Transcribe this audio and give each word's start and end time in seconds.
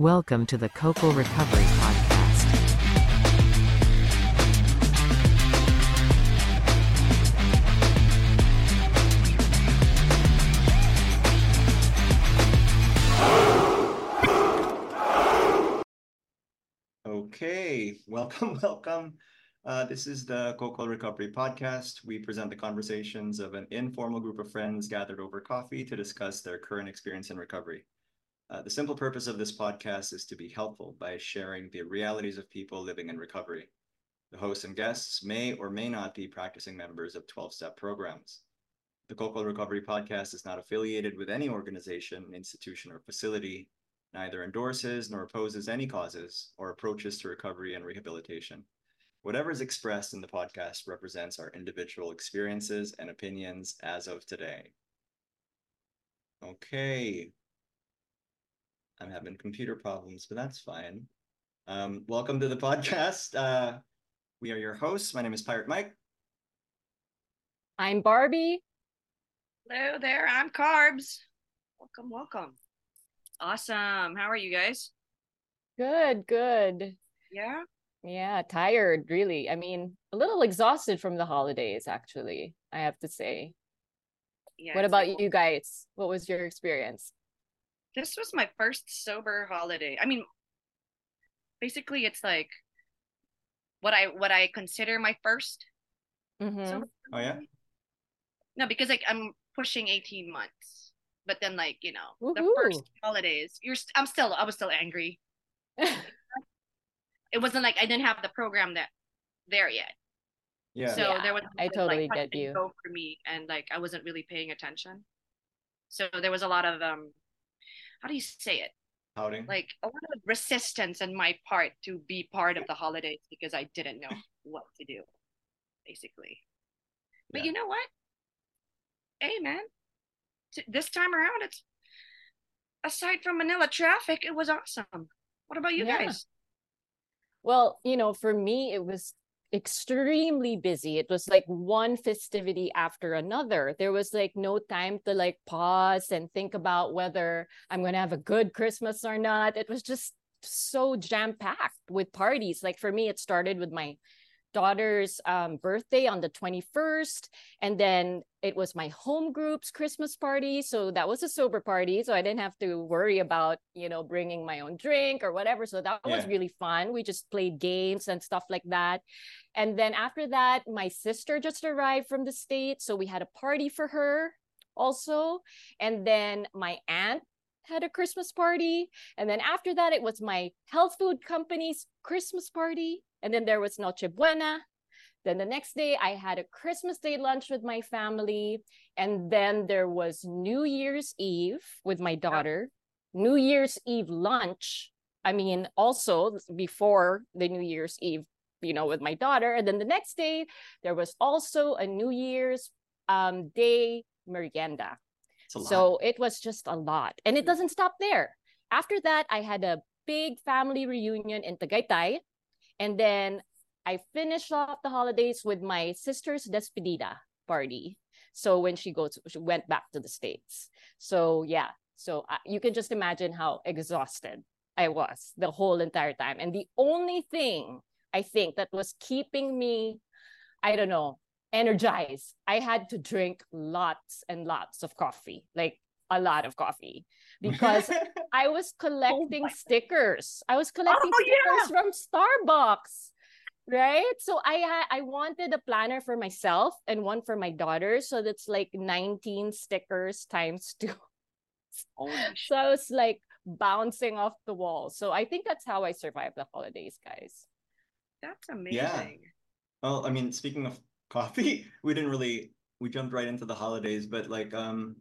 Welcome 0.00 0.46
to 0.46 0.56
the 0.56 0.70
Cocol 0.70 1.14
Recovery 1.14 1.62
Podcast. 1.62 2.46
Okay, 17.06 17.98
welcome, 18.08 18.58
welcome. 18.62 19.12
Uh, 19.66 19.84
this 19.84 20.06
is 20.06 20.24
the 20.24 20.56
Cocol 20.58 20.88
Recovery 20.88 21.30
Podcast. 21.30 22.06
We 22.06 22.20
present 22.20 22.48
the 22.48 22.56
conversations 22.56 23.38
of 23.38 23.52
an 23.52 23.66
informal 23.70 24.20
group 24.20 24.38
of 24.38 24.50
friends 24.50 24.88
gathered 24.88 25.20
over 25.20 25.42
coffee 25.42 25.84
to 25.84 25.94
discuss 25.94 26.40
their 26.40 26.56
current 26.56 26.88
experience 26.88 27.28
in 27.28 27.36
recovery. 27.36 27.84
Uh, 28.50 28.60
the 28.60 28.70
simple 28.70 28.96
purpose 28.96 29.28
of 29.28 29.38
this 29.38 29.56
podcast 29.56 30.12
is 30.12 30.24
to 30.24 30.34
be 30.34 30.48
helpful 30.48 30.96
by 30.98 31.16
sharing 31.16 31.70
the 31.70 31.82
realities 31.82 32.36
of 32.36 32.50
people 32.50 32.82
living 32.82 33.08
in 33.08 33.16
recovery. 33.16 33.68
The 34.32 34.38
hosts 34.38 34.64
and 34.64 34.74
guests 34.74 35.22
may 35.22 35.52
or 35.52 35.70
may 35.70 35.88
not 35.88 36.16
be 36.16 36.26
practicing 36.26 36.76
members 36.76 37.14
of 37.14 37.28
12 37.28 37.54
step 37.54 37.76
programs. 37.76 38.40
The 39.08 39.14
Cocol 39.14 39.44
Recovery 39.44 39.82
Podcast 39.82 40.34
is 40.34 40.44
not 40.44 40.58
affiliated 40.58 41.16
with 41.16 41.30
any 41.30 41.48
organization, 41.48 42.26
institution, 42.34 42.90
or 42.90 42.98
facility, 42.98 43.68
neither 44.14 44.42
endorses 44.42 45.10
nor 45.10 45.22
opposes 45.22 45.68
any 45.68 45.86
causes 45.86 46.50
or 46.58 46.70
approaches 46.70 47.20
to 47.20 47.28
recovery 47.28 47.74
and 47.74 47.84
rehabilitation. 47.84 48.64
Whatever 49.22 49.52
is 49.52 49.60
expressed 49.60 50.12
in 50.12 50.20
the 50.20 50.26
podcast 50.26 50.88
represents 50.88 51.38
our 51.38 51.52
individual 51.54 52.10
experiences 52.10 52.96
and 52.98 53.10
opinions 53.10 53.76
as 53.84 54.08
of 54.08 54.26
today. 54.26 54.70
Okay. 56.42 57.30
I'm 59.00 59.10
having 59.10 59.36
computer 59.36 59.76
problems, 59.76 60.26
but 60.28 60.36
that's 60.36 60.60
fine. 60.60 61.02
Um, 61.66 62.04
welcome 62.06 62.38
to 62.40 62.48
the 62.48 62.56
podcast. 62.56 63.34
Uh, 63.34 63.78
we 64.42 64.52
are 64.52 64.56
your 64.58 64.74
hosts. 64.74 65.14
My 65.14 65.22
name 65.22 65.32
is 65.32 65.42
Pirate 65.42 65.68
Mike. 65.68 65.94
I'm 67.78 68.02
Barbie. 68.02 68.62
Hello 69.70 69.98
there, 70.00 70.26
I'm 70.28 70.50
Carbs. 70.50 71.18
Welcome, 71.78 72.10
welcome. 72.10 72.54
Awesome. 73.40 74.16
How 74.16 74.28
are 74.28 74.36
you 74.36 74.54
guys? 74.54 74.90
Good, 75.78 76.26
good. 76.26 76.96
Yeah. 77.32 77.62
Yeah, 78.02 78.42
tired, 78.42 79.06
really. 79.08 79.48
I 79.48 79.56
mean, 79.56 79.96
a 80.12 80.16
little 80.16 80.42
exhausted 80.42 81.00
from 81.00 81.16
the 81.16 81.24
holidays, 81.24 81.84
actually, 81.86 82.54
I 82.72 82.80
have 82.80 82.98
to 82.98 83.08
say. 83.08 83.52
Yeah. 84.58 84.74
what 84.74 84.84
about 84.84 85.08
like- 85.08 85.20
you 85.20 85.30
guys? 85.30 85.86
What 85.94 86.08
was 86.10 86.28
your 86.28 86.44
experience? 86.44 87.12
This 87.94 88.16
was 88.16 88.30
my 88.32 88.48
first 88.56 88.84
sober 89.04 89.46
holiday. 89.50 89.98
I 90.00 90.06
mean, 90.06 90.24
basically, 91.60 92.04
it's 92.06 92.22
like 92.22 92.50
what 93.80 93.94
I 93.94 94.06
what 94.06 94.30
I 94.30 94.48
consider 94.52 94.98
my 94.98 95.16
1st 95.22 95.64
Mhm. 96.40 96.88
Oh, 97.12 97.18
yeah? 97.18 97.38
No, 98.56 98.66
because 98.66 98.88
like 98.88 99.02
I'm 99.08 99.32
pushing 99.54 99.88
18 99.88 100.32
months, 100.32 100.92
but 101.26 101.38
then 101.40 101.56
like 101.56 101.78
you 101.82 101.92
know 101.92 102.16
the 102.34 102.42
first 102.56 102.84
holidays, 103.02 103.58
you're 103.62 103.74
st- 103.74 103.92
I'm 103.94 104.06
still 104.06 104.32
I 104.34 104.44
was 104.44 104.54
still 104.54 104.70
angry. 104.70 105.18
It 107.32 107.38
wasn't 107.38 107.62
like 107.62 107.76
I 107.80 107.86
didn't 107.86 108.04
have 108.06 108.22
the 108.22 108.28
program 108.28 108.74
that 108.74 108.88
there 109.48 109.68
yet. 109.68 109.92
Yeah. 110.74 110.94
So 110.94 111.02
Yeah, 111.02 111.22
there 111.22 111.34
was 111.34 111.42
I 111.58 111.68
totally 111.68 112.08
like, 112.08 112.10
touch 112.10 112.30
get 112.30 112.34
you. 112.34 112.52
Go 112.54 112.72
for 112.82 112.90
me, 112.92 113.18
and 113.26 113.48
like 113.48 113.68
I 113.70 113.78
wasn't 113.78 114.04
really 114.04 114.26
paying 114.28 114.50
attention. 114.50 115.04
So 115.88 116.08
there 116.20 116.30
was 116.30 116.42
a 116.42 116.48
lot 116.48 116.64
of 116.64 116.82
um, 116.82 117.12
how 118.00 118.08
do 118.08 118.14
you 118.14 118.20
say 118.20 118.56
it? 118.56 118.70
Outing. 119.16 119.46
Like 119.46 119.68
a 119.82 119.86
lot 119.86 120.02
of 120.14 120.20
resistance 120.26 121.00
on 121.02 121.14
my 121.14 121.36
part 121.48 121.72
to 121.84 122.00
be 122.08 122.28
part 122.32 122.56
of 122.56 122.66
the 122.66 122.74
holidays 122.74 123.20
because 123.30 123.54
I 123.54 123.68
didn't 123.74 124.00
know 124.00 124.16
what 124.42 124.64
to 124.78 124.84
do, 124.84 125.02
basically. 125.86 126.38
But 127.32 127.40
Yeah. 127.40 127.46
you 127.46 127.52
know 127.52 127.66
what? 127.66 127.86
Hey 129.20 129.38
man, 129.40 129.60
this 130.68 130.88
time 130.90 131.14
around, 131.14 131.42
it's 131.42 131.62
aside 132.84 133.18
from 133.22 133.38
Manila 133.38 133.68
traffic, 133.68 134.24
it 134.24 134.34
was 134.34 134.48
awesome. 134.48 135.10
What 135.46 135.58
about 135.58 135.74
you 135.74 135.84
Yeah. 135.84 135.98
guys? 135.98 136.26
Well, 137.42 137.80
you 137.84 137.96
know, 137.96 138.12
for 138.12 138.32
me, 138.32 138.72
it 138.72 138.84
was 138.84 139.14
extremely 139.52 140.56
busy. 140.56 140.98
It 140.98 141.06
was 141.10 141.28
like 141.28 141.44
one 141.46 141.96
festivity 141.96 142.70
after 142.74 143.14
another. 143.14 143.74
There 143.78 143.92
was 143.92 144.14
like 144.14 144.32
no 144.36 144.58
time 144.58 144.98
to 145.04 145.14
like 145.14 145.38
pause 145.46 146.12
and 146.12 146.32
think 146.32 146.54
about 146.54 146.94
whether 146.94 147.48
I'm 147.68 147.80
going 147.80 147.94
to 147.94 147.98
have 147.98 148.12
a 148.12 148.16
good 148.16 148.52
Christmas 148.52 149.04
or 149.04 149.18
not. 149.18 149.56
It 149.56 149.68
was 149.68 149.82
just 149.82 150.14
so 150.42 150.96
jam 150.96 151.34
packed 151.38 151.90
with 151.90 152.12
parties. 152.12 152.62
Like 152.62 152.78
for 152.78 152.92
me, 152.92 153.08
it 153.08 153.18
started 153.18 153.58
with 153.58 153.72
my 153.72 153.96
daughter's 154.52 155.20
um, 155.26 155.56
birthday 155.56 156.06
on 156.06 156.20
the 156.20 156.28
21st 156.28 157.28
and 157.62 157.78
then 157.78 158.22
it 158.42 158.56
was 158.56 158.74
my 158.74 158.88
home 158.88 159.32
group's 159.32 159.70
christmas 159.70 160.16
party 160.16 160.62
so 160.62 160.90
that 160.90 161.06
was 161.06 161.22
a 161.22 161.28
sober 161.28 161.60
party 161.60 162.02
so 162.02 162.12
i 162.12 162.22
didn't 162.22 162.40
have 162.40 162.56
to 162.58 162.82
worry 162.82 163.18
about 163.18 163.58
you 163.74 163.88
know 163.88 164.02
bringing 164.02 164.44
my 164.44 164.60
own 164.60 164.76
drink 164.76 165.22
or 165.22 165.32
whatever 165.32 165.66
so 165.66 165.80
that 165.80 166.00
was 166.04 166.26
really 166.26 166.48
fun. 166.58 166.92
We 166.92 167.02
just 167.02 167.30
played 167.30 167.58
games 167.58 168.08
and 168.08 168.22
stuff 168.22 168.44
like 168.50 168.62
that. 168.66 169.02
And 169.54 169.78
then 169.78 169.94
after 169.94 170.26
that 170.28 170.62
my 170.68 170.88
sister 170.88 171.38
just 171.40 171.64
arrived 171.64 172.08
from 172.08 172.24
the 172.24 172.32
states 172.32 172.84
so 172.84 172.96
we 172.96 173.06
had 173.06 173.22
a 173.22 173.28
party 173.38 173.68
for 173.68 173.88
her 173.88 174.32
also. 174.76 175.40
And 175.78 176.06
then 176.06 176.46
my 176.54 176.78
aunt 176.88 177.22
had 177.64 177.84
a 177.84 177.88
christmas 177.88 178.32
party 178.32 178.88
and 179.16 179.30
then 179.30 179.38
after 179.38 179.72
that 179.72 179.92
it 179.92 180.02
was 180.02 180.20
my 180.20 180.50
health 180.66 180.96
food 180.98 181.24
company's 181.24 181.86
christmas 182.02 182.50
party 182.50 183.04
and 183.22 183.32
then 183.32 183.44
there 183.44 183.60
was 183.60 183.78
noche 183.78 184.04
buena 184.14 184.58
then 185.24 185.38
the 185.38 185.44
next 185.44 185.74
day 185.76 185.96
i 186.00 186.10
had 186.10 186.38
a 186.38 186.44
christmas 186.44 186.98
day 186.98 187.16
lunch 187.18 187.50
with 187.50 187.62
my 187.62 187.80
family 187.80 188.62
and 188.96 189.30
then 189.30 189.66
there 189.66 189.88
was 189.88 190.24
new 190.24 190.64
year's 190.64 191.14
eve 191.18 191.60
with 191.84 192.00
my 192.00 192.14
daughter 192.14 192.68
new 193.14 193.36
year's 193.36 193.78
eve 193.86 194.08
lunch 194.08 194.90
i 195.24 195.32
mean 195.32 195.68
also 195.76 196.38
before 196.56 197.22
the 197.34 197.48
new 197.48 197.60
year's 197.60 197.96
eve 198.00 198.24
you 198.62 198.72
know 198.72 198.86
with 198.86 199.00
my 199.00 199.14
daughter 199.14 199.52
and 199.54 199.66
then 199.66 199.78
the 199.78 199.84
next 199.84 200.16
day 200.16 200.46
there 200.82 200.94
was 200.94 201.14
also 201.20 201.74
a 201.74 201.86
new 201.86 202.10
year's 202.10 202.70
um, 203.08 203.48
day 203.54 204.04
merienda 204.26 204.96
It's 205.46 205.54
a 205.56 205.58
lot. 205.58 205.68
so 205.68 205.98
it 206.02 206.18
was 206.18 206.38
just 206.40 206.66
a 206.68 206.76
lot. 206.76 207.18
And 207.26 207.36
it 207.36 207.44
doesn't 207.44 207.70
stop 207.70 207.94
there. 207.98 208.36
After 208.70 209.00
that, 209.02 209.26
I 209.30 209.40
had 209.42 209.64
a 209.64 209.82
big 210.06 210.38
family 210.46 210.86
reunion 210.86 211.42
in 211.42 211.56
Tagaytay. 211.56 212.22
And 212.80 212.98
then 212.98 213.42
I 213.86 214.00
finished 214.12 214.50
off 214.50 214.82
the 214.82 214.90
holidays 214.90 215.42
with 215.44 215.62
my 215.62 215.92
sister's 215.92 216.44
despedida 216.44 217.16
party. 217.46 217.98
So 218.32 218.58
when 218.58 218.74
she 218.74 218.92
goes, 218.92 219.18
she 219.28 219.38
went 219.38 219.68
back 219.68 219.84
to 219.92 220.00
the 220.00 220.08
States. 220.08 220.70
So 220.98 221.44
yeah, 221.44 221.68
so 221.96 222.24
I, 222.28 222.38
you 222.46 222.58
can 222.58 222.72
just 222.72 222.90
imagine 222.90 223.32
how 223.32 223.60
exhausted 223.64 224.42
I 224.76 224.88
was 224.88 225.32
the 225.36 225.50
whole 225.50 225.80
entire 225.80 226.14
time. 226.14 226.38
And 226.40 226.54
the 226.54 226.66
only 226.78 227.22
thing 227.30 227.80
I 228.14 228.22
think 228.22 228.56
that 228.56 228.68
was 228.72 228.94
keeping 228.98 229.58
me, 229.58 230.00
I 230.62 230.76
don't 230.76 230.88
know, 230.88 231.18
energized. 231.52 232.34
I 232.46 232.60
had 232.60 232.88
to 232.90 232.98
drink 232.98 233.42
lots 233.52 234.24
and 234.28 234.46
lots 234.46 234.82
of 234.82 234.96
coffee, 234.96 235.44
like 235.54 235.78
a 236.10 236.20
lot 236.20 236.46
of 236.46 236.56
coffee, 236.56 237.04
because 237.40 237.90
I 238.32 238.48
was 238.48 238.72
collecting 238.78 239.42
my- 239.42 239.50
stickers. 239.50 240.42
I 240.48 240.56
was 240.56 240.70
collecting 240.70 241.10
Oh, 241.12 241.22
stickers 241.22 241.70
from 241.70 241.90
Starbucks. 241.92 243.10
Right. 243.70 244.14
So 244.18 244.40
I 244.44 244.58
ha- 244.66 244.86
I 244.90 245.00
wanted 245.02 245.54
a 245.54 245.58
planner 245.58 246.00
for 246.00 246.16
myself 246.16 246.74
and 246.88 247.02
one 247.02 247.22
for 247.22 247.36
my 247.36 247.50
daughter. 247.50 248.00
So 248.00 248.20
that's 248.22 248.48
like 248.48 248.70
19 248.74 249.52
stickers 249.52 250.24
times 250.26 250.74
two. 250.80 250.90
Holy 251.94 252.12
sh- 252.34 252.48
So 252.48 252.56
I 252.56 252.68
was 252.68 252.90
like 252.90 253.20
bouncing 253.46 254.18
off 254.18 254.32
the 254.46 254.54
wall. 254.54 254.90
So 254.90 255.12
I 255.12 255.24
think 255.24 255.44
that's 255.46 255.64
how 255.64 255.84
I 255.84 255.92
survived 255.92 256.34
the 256.36 256.46
holidays, 256.52 256.98
guys. 257.04 257.46
That's 258.22 258.48
amazing. 258.48 258.74
Yeah. 258.76 259.06
Well, 259.82 260.04
I 260.04 260.10
mean, 260.10 260.32
speaking 260.32 260.66
of 260.66 260.78
coffee, 261.08 261.66
we 261.84 261.94
didn't 261.94 262.10
really 262.10 262.52
we 262.80 262.88
jumped 262.88 263.12
right 263.12 263.28
into 263.28 263.44
the 263.44 263.54
holidays, 263.54 264.06
but 264.06 264.28
like 264.28 264.52
um 264.52 264.96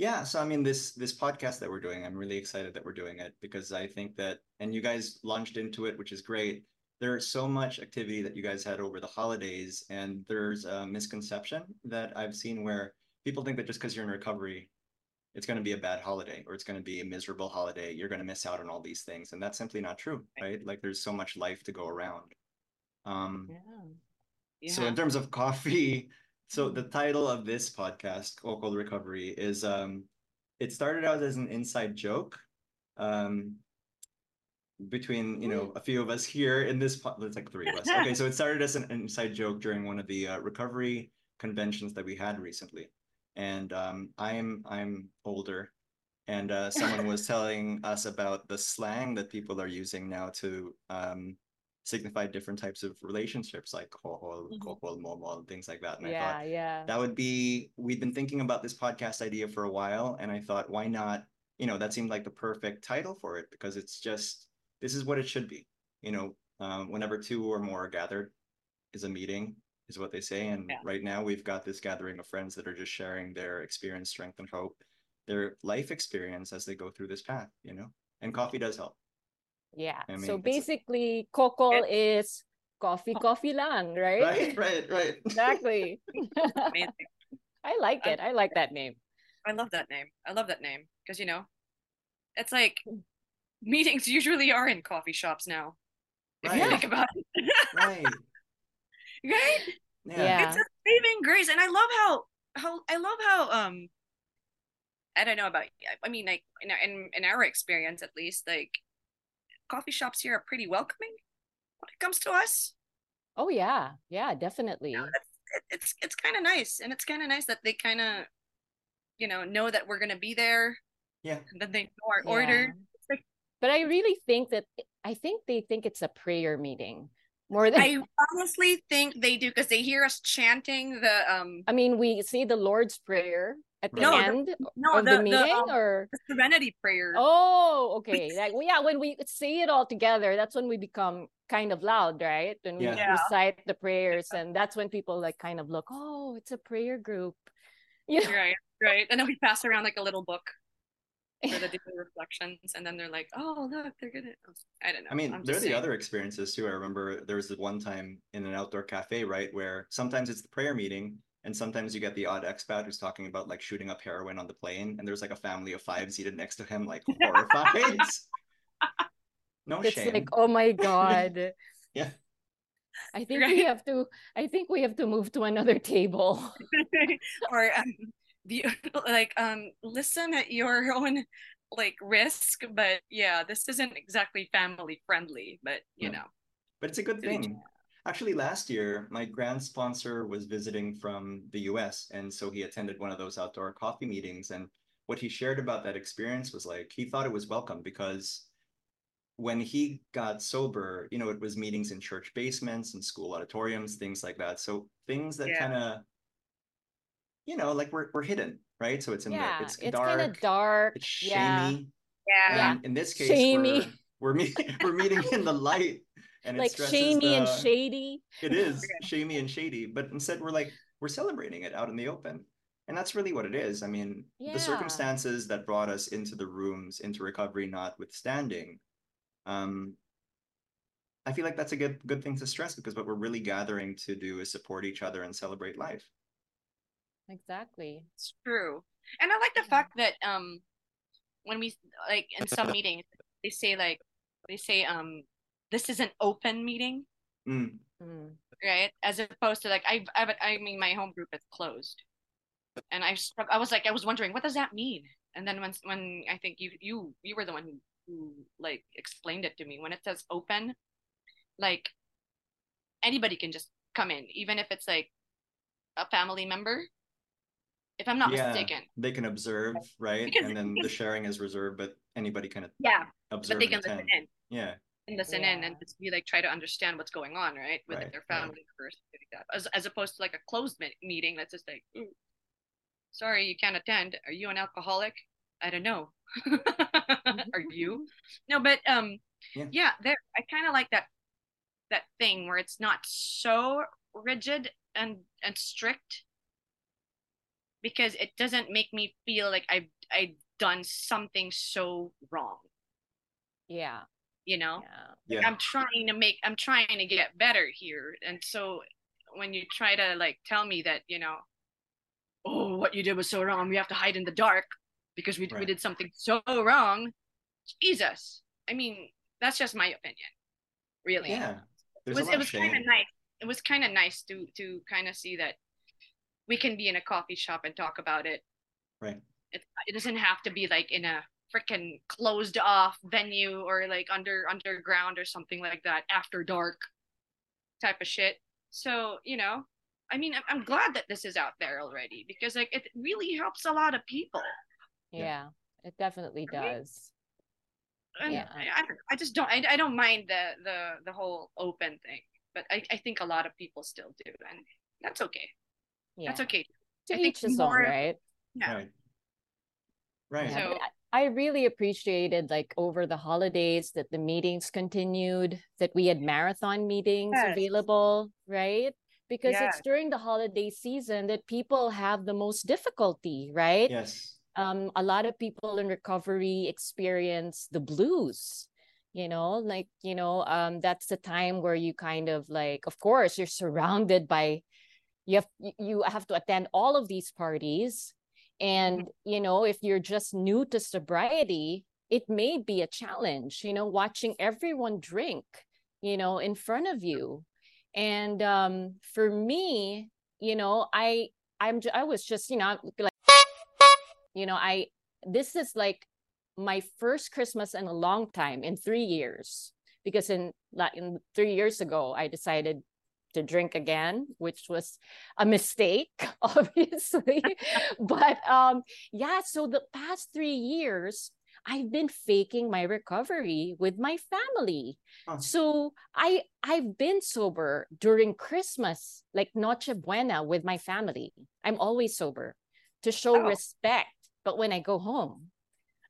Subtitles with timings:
[0.00, 2.94] yeah, so I mean this this podcast that we're doing, I'm really excited that we're
[2.94, 6.64] doing it because I think that and you guys launched into it, which is great.
[7.02, 11.64] There's so much activity that you guys had over the holidays, and there's a misconception
[11.84, 12.94] that I've seen where
[13.26, 14.70] people think that just because you're in recovery,
[15.34, 17.92] it's going to be a bad holiday or it's going to be a miserable holiday.
[17.92, 20.64] You're going to miss out on all these things, and that's simply not true, right?
[20.64, 22.32] Like there's so much life to go around.
[23.04, 23.48] Um,
[24.62, 24.72] Yeah.
[24.72, 26.08] so in terms of coffee,
[26.50, 30.02] so the title of this podcast, Cocol Recovery, is um
[30.58, 32.36] it started out as an inside joke.
[32.96, 33.56] Um
[34.88, 37.74] between you know a few of us here in this po- it's like three of
[37.74, 41.10] us okay so it started as an inside joke during one of the uh, recovery
[41.38, 42.88] conventions that we had recently
[43.36, 45.70] and um, i'm i'm older
[46.28, 50.74] and uh, someone was telling us about the slang that people are using now to
[50.88, 51.36] um,
[51.90, 56.32] signify different types of relationships like kohol, kokol, momol, things like that and i yeah,
[56.32, 56.84] thought yeah.
[56.86, 60.38] that would be we've been thinking about this podcast idea for a while and i
[60.38, 61.24] thought why not
[61.58, 64.46] you know that seemed like the perfect title for it because it's just
[64.80, 65.66] this is what it should be
[66.02, 68.30] you know um, whenever two or more are gathered
[68.92, 69.56] is a meeting
[69.88, 70.78] is what they say and Yeah.
[70.84, 74.38] right now we've got this gathering of friends that are just sharing their experience strength
[74.38, 74.76] and hope
[75.26, 77.88] their life experience as they go through this path you know
[78.22, 78.94] and coffee does help
[79.76, 80.02] Yeah.
[80.08, 82.44] I so mean, it's a- basically, kokol is
[82.80, 84.22] coffee, coffee lang, right?
[84.22, 86.00] right right right exactly.
[86.56, 86.90] Amazing.
[87.64, 88.20] I like it.
[88.20, 88.94] I like that name.
[89.46, 90.06] I love that name.
[90.26, 91.44] I love that name because you know,
[92.36, 92.80] it's like
[93.62, 95.76] meetings usually are in coffee shops now.
[96.42, 98.06] If you think about it, right
[99.24, 99.58] right?
[100.04, 100.48] yeah, Yeah.
[100.48, 102.24] It's a saving grace, and I love how
[102.56, 103.88] how I love how um.
[105.16, 105.64] I don't know about.
[106.04, 108.70] I mean, like in in in our experience, at least, like
[109.70, 111.14] coffee shops here are pretty welcoming
[111.80, 112.74] when it comes to us.
[113.36, 113.92] Oh yeah.
[114.10, 114.94] Yeah, definitely.
[114.94, 118.24] it, it's it's kind of nice and it's kind of nice that they kind of
[119.18, 120.76] you know know that we're gonna be there
[121.22, 122.30] yeah and then they know our Yeah.
[122.30, 122.74] order
[123.60, 124.64] But I really think that
[125.04, 127.10] I think they think it's a prayer meeting
[127.50, 127.98] more than i
[128.30, 132.44] honestly think they do because they hear us chanting the um I mean, we say
[132.44, 135.70] the Lord's Prayer at the No, the- end no of the, the meeting, the, um,
[135.70, 136.08] or?
[136.12, 140.54] the serenity prayer oh, okay, like well, yeah, when we say it all together, that's
[140.54, 142.56] when we become kind of loud, right?
[142.62, 142.96] When we Yeah.
[142.96, 143.12] Yeah.
[143.12, 146.98] recite the prayers, and that's when people like kind of look, oh, it's a prayer
[146.98, 147.34] group,
[148.08, 149.06] yeah right right.
[149.10, 150.42] And then we pass around like a little book
[151.48, 154.28] for the different reflections and then they're like oh look they're gonna
[154.84, 155.10] i don't know.
[155.10, 156.66] I mean, I'm there are just the other experiences too.
[156.66, 160.42] I remember there was the one time in an outdoor cafe, right, where sometimes it's
[160.42, 163.90] the prayer meeting, and sometimes you get the odd expat who's talking about like shooting
[163.90, 166.64] up heroin on the plane, and there's like a family of five seated next to
[166.64, 168.00] him, like horrified.
[169.66, 169.88] no shame.
[169.88, 170.12] It's shame.
[170.14, 171.52] like, oh my god.
[171.94, 172.10] Yeah.
[173.14, 174.06] I think we have to.
[174.36, 176.42] I think we have to move to another table.
[177.52, 177.84] or um,
[178.46, 178.64] the
[179.06, 181.24] like um listen at your own
[181.76, 186.18] like risk but yeah this isn't exactly family friendly but you Yeah.
[186.18, 186.24] know
[186.80, 187.60] But it's a good to each thing.
[188.06, 192.08] Actually, last year, my grand sponsor was visiting from the US.
[192.12, 194.50] And so he attended one of those outdoor coffee meetings.
[194.50, 194.68] And
[195.06, 198.46] what he shared about that experience was like, he thought it was welcome because
[199.36, 203.96] when he got sober, you know, it was meetings in church basements and school auditoriums,
[203.96, 204.60] things like that.
[204.60, 205.58] So things that Yeah.
[205.58, 205.98] kind of,
[207.46, 209.02] you know, like we're, we're hidden, right?
[209.02, 210.96] So it's in yeah, the, it's, it's dark, kind of dark.
[210.96, 211.88] it's yeah, shamey.
[212.26, 213.80] yeah And in this case, Shamey.
[214.20, 216.02] we're, we're, meet, we're meeting in the light.
[216.44, 218.22] And it like stresses shamey and shady.
[218.42, 219.06] it is Okay.
[219.06, 222.44] shamey and shady, but instead we're like we're celebrating it out in the open.
[222.88, 223.82] And that's really what it is.
[223.82, 224.54] I mean, Yeah.
[224.54, 228.80] the circumstances that brought us into the rooms, into recovery notwithstanding,
[229.46, 229.96] um,
[231.26, 233.94] I feel like that's a good good thing to stress because what we're really gathering
[234.06, 236.04] to do is support each other and celebrate life.
[237.28, 238.02] Exactly.
[238.16, 238.82] it's true
[239.20, 239.68] and i like the Yeah.
[239.68, 240.60] fact that um
[241.44, 241.72] when we
[242.08, 243.04] like in some meetings
[243.44, 244.00] they say like
[244.48, 245.22] they say um
[245.70, 247.04] this is an open meeting
[247.48, 248.32] Mm, Mm.
[248.62, 248.92] right?
[249.02, 252.02] As opposed to like i i i mean my home group is closed.
[252.92, 253.16] And i
[253.50, 255.04] i was like i was wondering what does that mean?
[255.34, 257.74] And then when when i think you you you were the one who,
[258.06, 259.78] who like explained it to me.
[259.80, 260.74] When it says open
[261.58, 261.88] like
[263.02, 265.10] anybody can just come in even if it's like
[265.96, 266.84] a family member.
[267.98, 268.82] If i'm not yeah, mistaken.
[268.96, 270.26] they can observe, right?
[270.26, 273.82] Because- and then the sharing is reserved, but anybody can yeah observe but they and
[273.84, 274.26] can listen in.
[274.50, 274.74] Yeah,
[275.10, 277.80] and listen in and just be like try to understand what's going on right?
[277.88, 279.46] With Right, their family or something like that.
[279.54, 282.08] As, as opposed to like a closed me- meeting that's just like "Ooh,
[283.12, 284.18] sorry you can't attend.
[284.26, 285.14] Are you an alcoholic?
[285.62, 286.10] I don't know.
[286.46, 288.06] Are you?
[288.48, 289.18] No but um
[289.54, 289.66] Yeah.
[289.70, 291.04] yeah, there i kind of like that
[291.90, 293.82] that thing where it's not so
[294.14, 296.24] rigid and and strict
[297.82, 302.58] because it doesn't make me feel like i've i've done something so wrong.
[303.66, 304.00] Yeah.
[304.50, 304.82] You know
[305.28, 305.40] Yeah.
[305.40, 308.16] yeah, I'm trying to make I'm trying to get better here.
[308.26, 308.80] And so
[309.38, 311.36] when you try to like tell me that, you know,
[312.44, 314.66] oh, what you did was so wrong, we have to hide in the dark
[315.14, 317.12] because we, we did something so wrong.
[317.80, 318.42] Jesus.
[318.68, 318.96] I mean,
[319.40, 320.30] that's just my opinion.
[321.04, 321.30] Really.
[321.30, 321.50] yeah.
[322.06, 323.10] It There's was it of was kind of nice.
[323.40, 325.54] It was kind of nice to to kind of see that
[326.48, 328.42] we can be in a coffee shop and talk about it.
[329.00, 329.20] Right.
[329.52, 331.22] It, it doesn't have to be like in a
[331.54, 336.78] freaking closed off venue or like under underground or something like that after dark
[337.82, 338.36] type of shit.
[338.70, 339.64] So, you know,
[340.12, 343.34] I mean, I'm, I'm glad that this is out there already because like it really
[343.36, 344.42] helps a lot of people.
[345.12, 345.46] Yeah, Yeah.
[345.84, 346.78] it definitely Right?
[346.78, 347.10] does.
[348.20, 348.48] And Yeah.
[348.54, 351.98] I, I, don't- I just don't I, I don't mind the the the whole open
[352.04, 352.20] thing,
[352.54, 354.58] but I, I think a lot of people still do and
[355.02, 355.48] that's okay.
[356.16, 356.30] Yeah.
[356.30, 356.66] That's okay.
[357.08, 358.16] To I each his more- own, right?
[358.54, 358.74] Yeah.
[358.74, 358.88] Right.
[360.30, 360.50] Right.
[360.52, 360.80] So- but
[361.12, 366.20] I I really appreciated like over the holidays that the meetings continued, that we had
[366.20, 367.56] marathon meetings Yes.
[367.56, 368.94] available, right?
[369.28, 369.66] Because Yeah.
[369.66, 373.90] it's during the holiday season that people have the most difficulty, right?
[373.90, 374.36] Yes.
[374.56, 378.68] Um, a lot of people in recovery experience the blues,
[379.12, 382.98] you know, like, you know, um, that's the time where you kind of like, of
[382.98, 384.62] course, you're surrounded by
[385.26, 385.48] you have
[385.78, 388.14] you have to attend all of these parties
[388.60, 393.72] and you know if you're just new to sobriety it may be a challenge you
[393.72, 395.44] know watching everyone drink
[396.02, 397.44] you know in front of you.
[397.94, 401.28] And um for me you know i
[401.60, 403.12] i'm i was just you know like
[404.34, 404.86] you know i
[405.26, 406.06] this is like
[406.56, 409.72] my first christmas in a long time in 3 years
[410.04, 412.82] because in like in 3 years ago i decided
[413.34, 414.98] to drink again which was
[415.38, 416.10] a mistake
[416.42, 417.42] obviously
[418.00, 418.82] but um
[419.12, 421.30] yeah so the past 3 years
[421.66, 424.96] I've been faking my recovery with my family.
[425.42, 431.34] So I I've been sober during Christmas, like Noche Buena with my family.
[431.62, 432.56] I'm always sober
[433.02, 433.44] to show Oh.
[433.44, 434.08] respect.
[434.42, 435.50] But when I go home,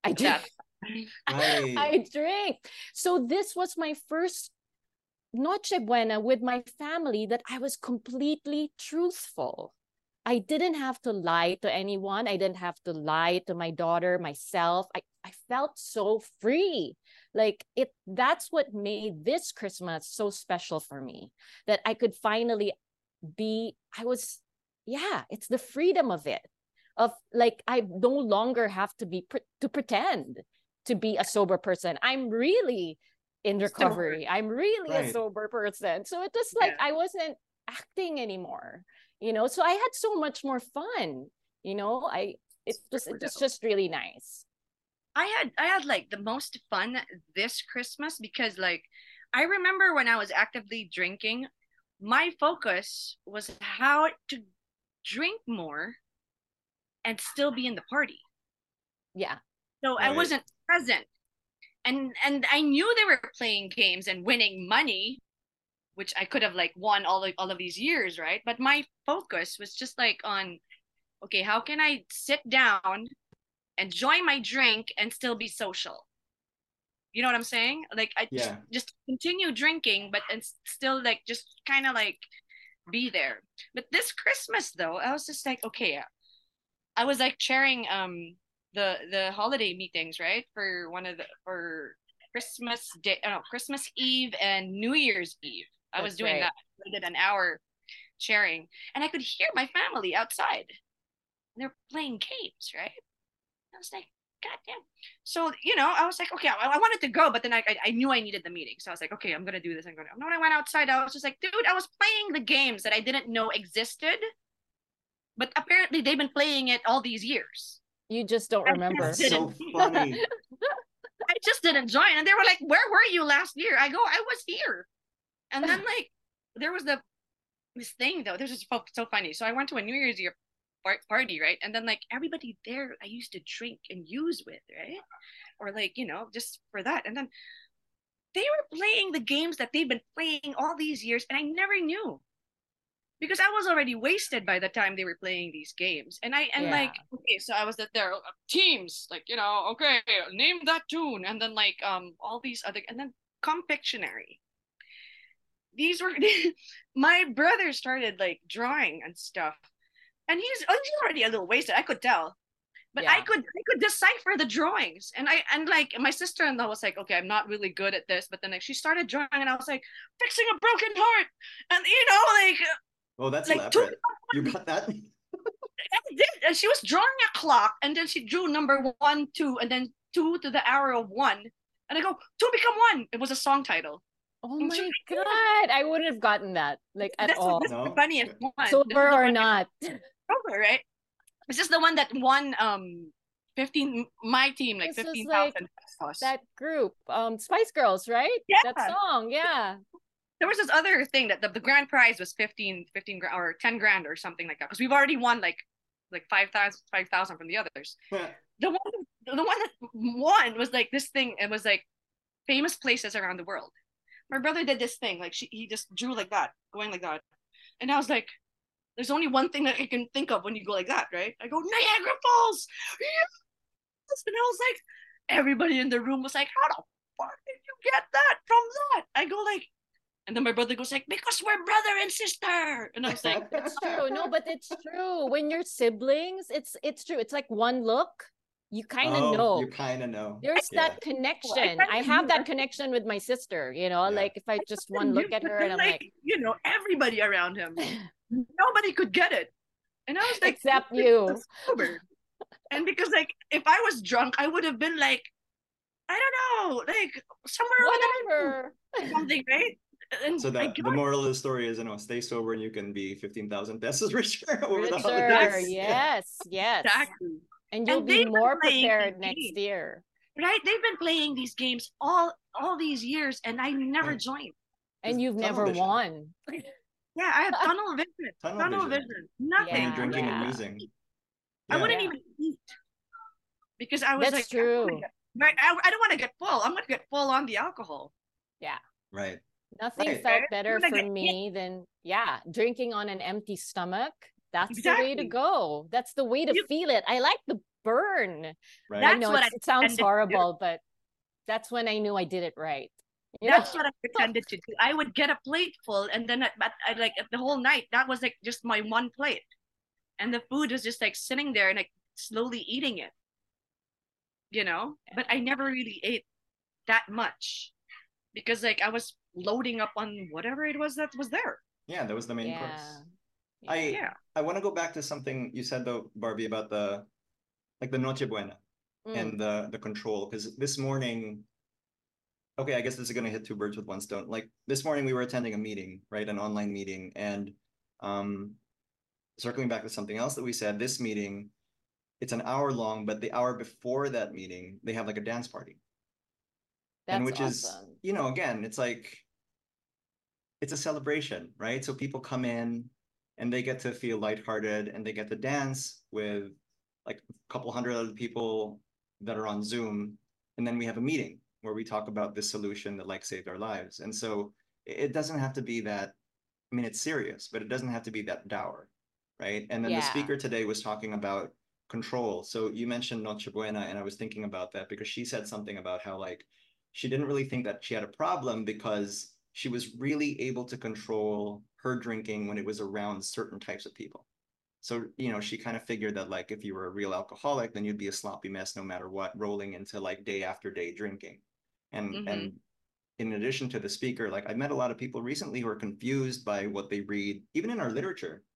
[0.05, 0.39] I drink.
[1.29, 1.77] Right.
[1.77, 2.57] I drink.
[2.95, 4.51] So this was my first
[5.33, 9.75] Noche Buena with my family that I was completely truthful.
[10.27, 12.29] I didn't have to lie to anyone.
[12.29, 14.87] I didn't have to lie to my daughter, myself.
[14.95, 16.97] I, I felt so free.
[17.35, 21.31] Like it that's what made this Christmas so special for me.
[21.67, 22.73] That I could finally
[23.37, 24.41] be I was
[24.87, 26.43] yeah, it's the freedom of it.
[26.97, 29.27] Of like I no longer have to be
[29.61, 30.41] to pretend
[30.87, 31.99] to be a sober person.
[32.03, 32.99] I'm really
[33.45, 33.73] in Sober.
[33.75, 34.29] recovery.
[34.29, 36.05] I'm really a sober person.
[36.05, 36.87] So it was like Yeah.
[36.89, 37.37] I wasn't
[37.69, 38.83] acting anymore.
[39.21, 41.27] You know, so I had so much more fun.
[41.63, 44.45] You know, I it just it was just really nice.
[45.15, 46.99] I had I had like the most fun
[47.37, 48.85] this Christmas because like
[49.35, 51.47] I remember when I was actively drinking,
[52.01, 54.39] my focus was how to
[55.05, 55.95] drink more
[57.05, 58.21] and still be in the party.
[59.15, 59.39] Yeah.
[59.85, 61.05] So I wasn't present.
[61.85, 65.21] And and I knew they were playing games and winning money,
[65.95, 68.43] which I could have like won all of, all of these years, right?
[68.45, 70.59] But my focus was just like on
[71.25, 73.09] okay, how can I sit down,
[73.79, 76.07] enjoy my drink and still be social?
[77.13, 77.85] You know what I'm saying?
[77.97, 78.57] Like I just, Yeah.
[78.73, 82.19] just continue drinking but and still like just kind of like
[82.91, 83.43] be there.
[83.75, 86.01] But this Christmas though, I was just like okay,
[86.97, 88.37] I was like chairing um
[88.75, 91.97] the the holiday meetings right for one of the for
[92.33, 95.67] Christmas day oh, no Christmas Eve and New Year's Eve.
[95.93, 96.43] I was doing right.
[96.43, 96.53] that.
[96.87, 97.61] I did an hour
[98.19, 100.67] sharing and I could hear my family outside.
[101.57, 102.93] They're playing games, right?
[103.75, 104.07] I was like,
[104.43, 104.77] God damn.
[105.25, 107.63] So, you know, I was like, okay, I, I wanted to go, but then I,
[107.67, 108.77] I I knew I needed the meeting.
[108.79, 109.87] So I was like, okay, I'm gonna do this.
[109.87, 110.09] I'm gonna.
[110.17, 112.41] No and when I went outside, I was just like, dude, I was playing the
[112.41, 114.19] games that I didn't know existed,
[115.37, 117.80] but apparently they've been playing it all these years.
[118.11, 119.05] You just don't I remember.
[119.05, 120.21] That's so funny.
[121.31, 122.11] I just didn't join.
[122.17, 123.77] And they were like, Where were you last year?
[123.79, 124.87] I go, I was here.
[125.53, 126.11] And then like
[126.57, 127.01] there was the
[127.77, 128.37] this thing though.
[128.37, 129.33] This is so, so funny.
[129.33, 130.33] So I went to a New Year's Eve
[131.09, 131.59] party, right?
[131.63, 134.99] And then like everybody there I used to drink and use with, right?
[135.61, 137.07] Or like, you know, just for that.
[137.07, 137.29] And then
[138.35, 141.81] they were playing the games that they've been playing all these years, and I never
[141.81, 142.21] knew.
[143.21, 146.19] Because I was already wasted by the time they were playing these games.
[146.23, 149.69] And I and like okay, so I was at their uh, teams, like, you know,
[149.73, 150.01] okay,
[150.33, 153.13] name that tune, and then like um all these other and then
[153.43, 154.39] come Pictionary.
[155.75, 156.13] These were
[156.97, 159.57] my brother started like drawing and stuff.
[160.29, 162.37] And he's, oh, he's already a little wasted, I could tell.
[162.93, 165.13] But I could I could decipher the drawings.
[165.17, 168.27] And I and like my sister-in-law was like, okay, I'm not really good at this.
[168.29, 169.83] But then like she started drawing and I was like,
[170.21, 171.27] fixing a broken heart.
[171.71, 172.69] And you know, like
[173.21, 173.89] Oh, that's Like, two-
[174.33, 174.89] You got that?
[174.89, 175.03] I.
[176.47, 179.93] And she was drawing a clock, and then she drew number one, two, and then
[180.15, 181.39] two to the arrow of one.
[181.89, 183.07] And I go, two become one.
[183.13, 184.03] It was a song title.
[184.43, 184.91] Oh I'm my sorry.
[185.09, 187.61] god, I wouldn't have gotten that like at That's, all.
[187.61, 188.53] that's the funniest one.
[188.57, 189.69] This is Sober or not.
[189.85, 190.81] Sober, right?
[191.47, 193.13] This is the one that won um
[193.57, 195.55] 15 my team like This is 15,000 like
[196.01, 196.19] pesos.
[196.21, 198.41] That group, um, Spice Girls, right?
[198.49, 198.65] yeah.
[198.65, 199.77] That song, yeah.
[200.41, 203.55] There was this other thing that the, the grand prize was 15 15 gra- or
[203.61, 205.59] 10 grand or something like that because we've already won like
[206.11, 207.97] like 5,000 5,000 from the others.
[208.59, 208.79] The one
[209.27, 211.85] the one that won was like this thing it was like
[212.47, 213.71] famous places around the world.
[214.31, 217.21] My brother did this thing like she, he just drew like that, going like that.
[217.81, 218.27] And I was like
[218.97, 221.35] there's only one thing that I can think of when you go like that, right?
[221.41, 222.67] I go Niagara Falls.
[223.01, 224.23] Yes!
[224.27, 226.83] And I was like everybody in the room was like how the
[227.19, 229.05] fuck did you get that from that?
[229.15, 229.67] I go like
[230.27, 232.91] and then my brother goes like, because we're brother and sister.
[232.95, 234.11] And I was like, It's true.
[234.11, 235.29] No, but it's true.
[235.31, 237.19] When you're siblings, it's it's true.
[237.19, 238.27] It's like one look,
[238.71, 239.61] you kind of Oh, know.
[239.61, 240.39] You kind of know.
[240.43, 240.89] There's Yeah.
[240.89, 241.79] that connection.
[241.79, 242.47] kinda I have that that.
[242.47, 244.21] connection with my sister, you know, Yeah.
[244.21, 247.57] like if I just one look at her and I'm like, you know, everybody around
[247.57, 247.77] him,
[248.31, 249.53] nobody could get it.
[250.07, 251.37] And I was like, except you.
[251.67, 252.03] sober."
[252.71, 255.23] And because like, if I was drunk, I would have been like,
[256.09, 257.97] I don't know, like somewhere over
[258.27, 258.75] Whatever.
[258.99, 259.79] there, something, right?
[260.25, 262.61] And So I the, the moral of the story is, you know, stay sober and
[262.63, 265.71] you can be 15,000 pesos richer over the holidays.
[265.71, 266.85] Yes, yes.
[266.85, 267.29] exactly.
[267.73, 269.53] And you'll And be more prepared next game.
[269.57, 270.03] year.
[270.37, 270.59] Right?
[270.65, 274.19] They've been playing these games all all these years, and I never Right.
[274.21, 274.53] joined.
[275.03, 275.81] And Just you've never vision.
[275.85, 276.29] won.
[277.17, 278.33] Yeah, I have tunnel vision.
[278.41, 279.03] Tunnel Tunnel, vision.
[279.09, 279.29] vision.
[279.41, 279.75] Nothing.
[279.75, 280.41] Yeah, you're drinking yeah.
[280.43, 280.79] and using.
[281.69, 282.07] I wouldn't Yeah.
[282.07, 282.59] even eat
[283.79, 285.01] because I was That's like, I don't wanna true.
[285.01, 286.61] get- right, I, I don't want to get full.
[286.63, 288.13] I'm gonna get full on the alcohol.
[288.61, 288.79] Yeah.
[289.13, 289.41] Right.
[289.81, 290.23] Nothing Right.
[290.23, 294.15] felt better for get hit- me than yeah, drinking on an empty stomach.
[294.53, 295.87] That's the way to go.
[295.91, 297.05] That's the way to You- feel it.
[297.07, 298.55] I like the burn.
[298.89, 298.99] Right.
[298.99, 300.05] I That's know what it's- I it sounds pretended to do.
[300.05, 300.81] horrible, but
[301.47, 302.91] that's when I knew I did it right.
[303.41, 303.59] You know?
[303.59, 304.75] That's what I pretended to do.
[304.81, 307.87] I would get a plate full, and then I, but I like the whole night.
[307.93, 309.47] That was like just my one plate,
[310.19, 313.13] and the food was just like sitting there and like slowly eating it.
[314.51, 316.27] You know, but I never really ate
[316.89, 317.73] that much
[318.35, 321.59] because like I was loading up on whatever it was that was there.
[321.87, 322.59] Yeah, that was the main yeah.
[322.59, 323.03] course.
[323.63, 323.71] Yeah.
[323.71, 324.13] I Yeah.
[324.37, 327.05] I want to go back to something you said though, Barbie, about the
[327.81, 328.57] like the Noche Buena
[329.07, 329.17] Mm.
[329.17, 330.27] and the the control.
[330.27, 331.43] Because this morning,
[332.59, 334.29] okay, I guess this is gonna hit two birds with one stone.
[334.29, 337.53] Like this morning, we were attending a meeting, right, an online meeting, and
[338.01, 338.53] um,
[339.39, 341.51] circling back to something else that we said, this meeting,
[342.21, 345.49] it's an hour long, but the hour before that meeting, they have like a dance
[345.49, 345.79] party.
[347.07, 347.49] That's and which awesome.
[347.49, 349.17] is you know again it's like
[350.61, 351.85] it's a celebration right?
[351.85, 352.85] So people come in
[353.39, 356.53] and they get to feel lighthearted and they get to dance with
[357.07, 358.81] like a couple hundred other people
[359.23, 360.19] that are on zoom.
[360.59, 363.49] And then we have a meeting where we talk about this solution that like saved
[363.49, 364.01] our lives.
[364.01, 364.53] And so
[364.87, 366.15] it doesn't have to be that
[366.73, 368.89] i mean it's serious but it doesn't have to be that dour
[369.41, 369.67] right?
[369.71, 371.53] And then the speaker today was talking about
[371.89, 372.43] control.
[372.43, 375.79] So you mentioned noche buena and i was thinking about that because she said something
[375.79, 376.45] about how like
[376.93, 380.77] she didn't really think that she had a problem because she was really able to
[380.79, 384.27] control her drinking when it was around certain types of people.
[384.81, 387.75] So, you know, she kind of figured that like if you were a real alcoholic,
[387.75, 390.93] then you'd be a sloppy mess no matter what, rolling into like day after day
[390.93, 391.43] drinking.
[391.93, 392.27] And Mhm.
[392.27, 392.61] and
[393.19, 395.77] in addition to the speaker, like I met a lot of people recently who are
[395.77, 398.47] confused by what they read, even in our literature,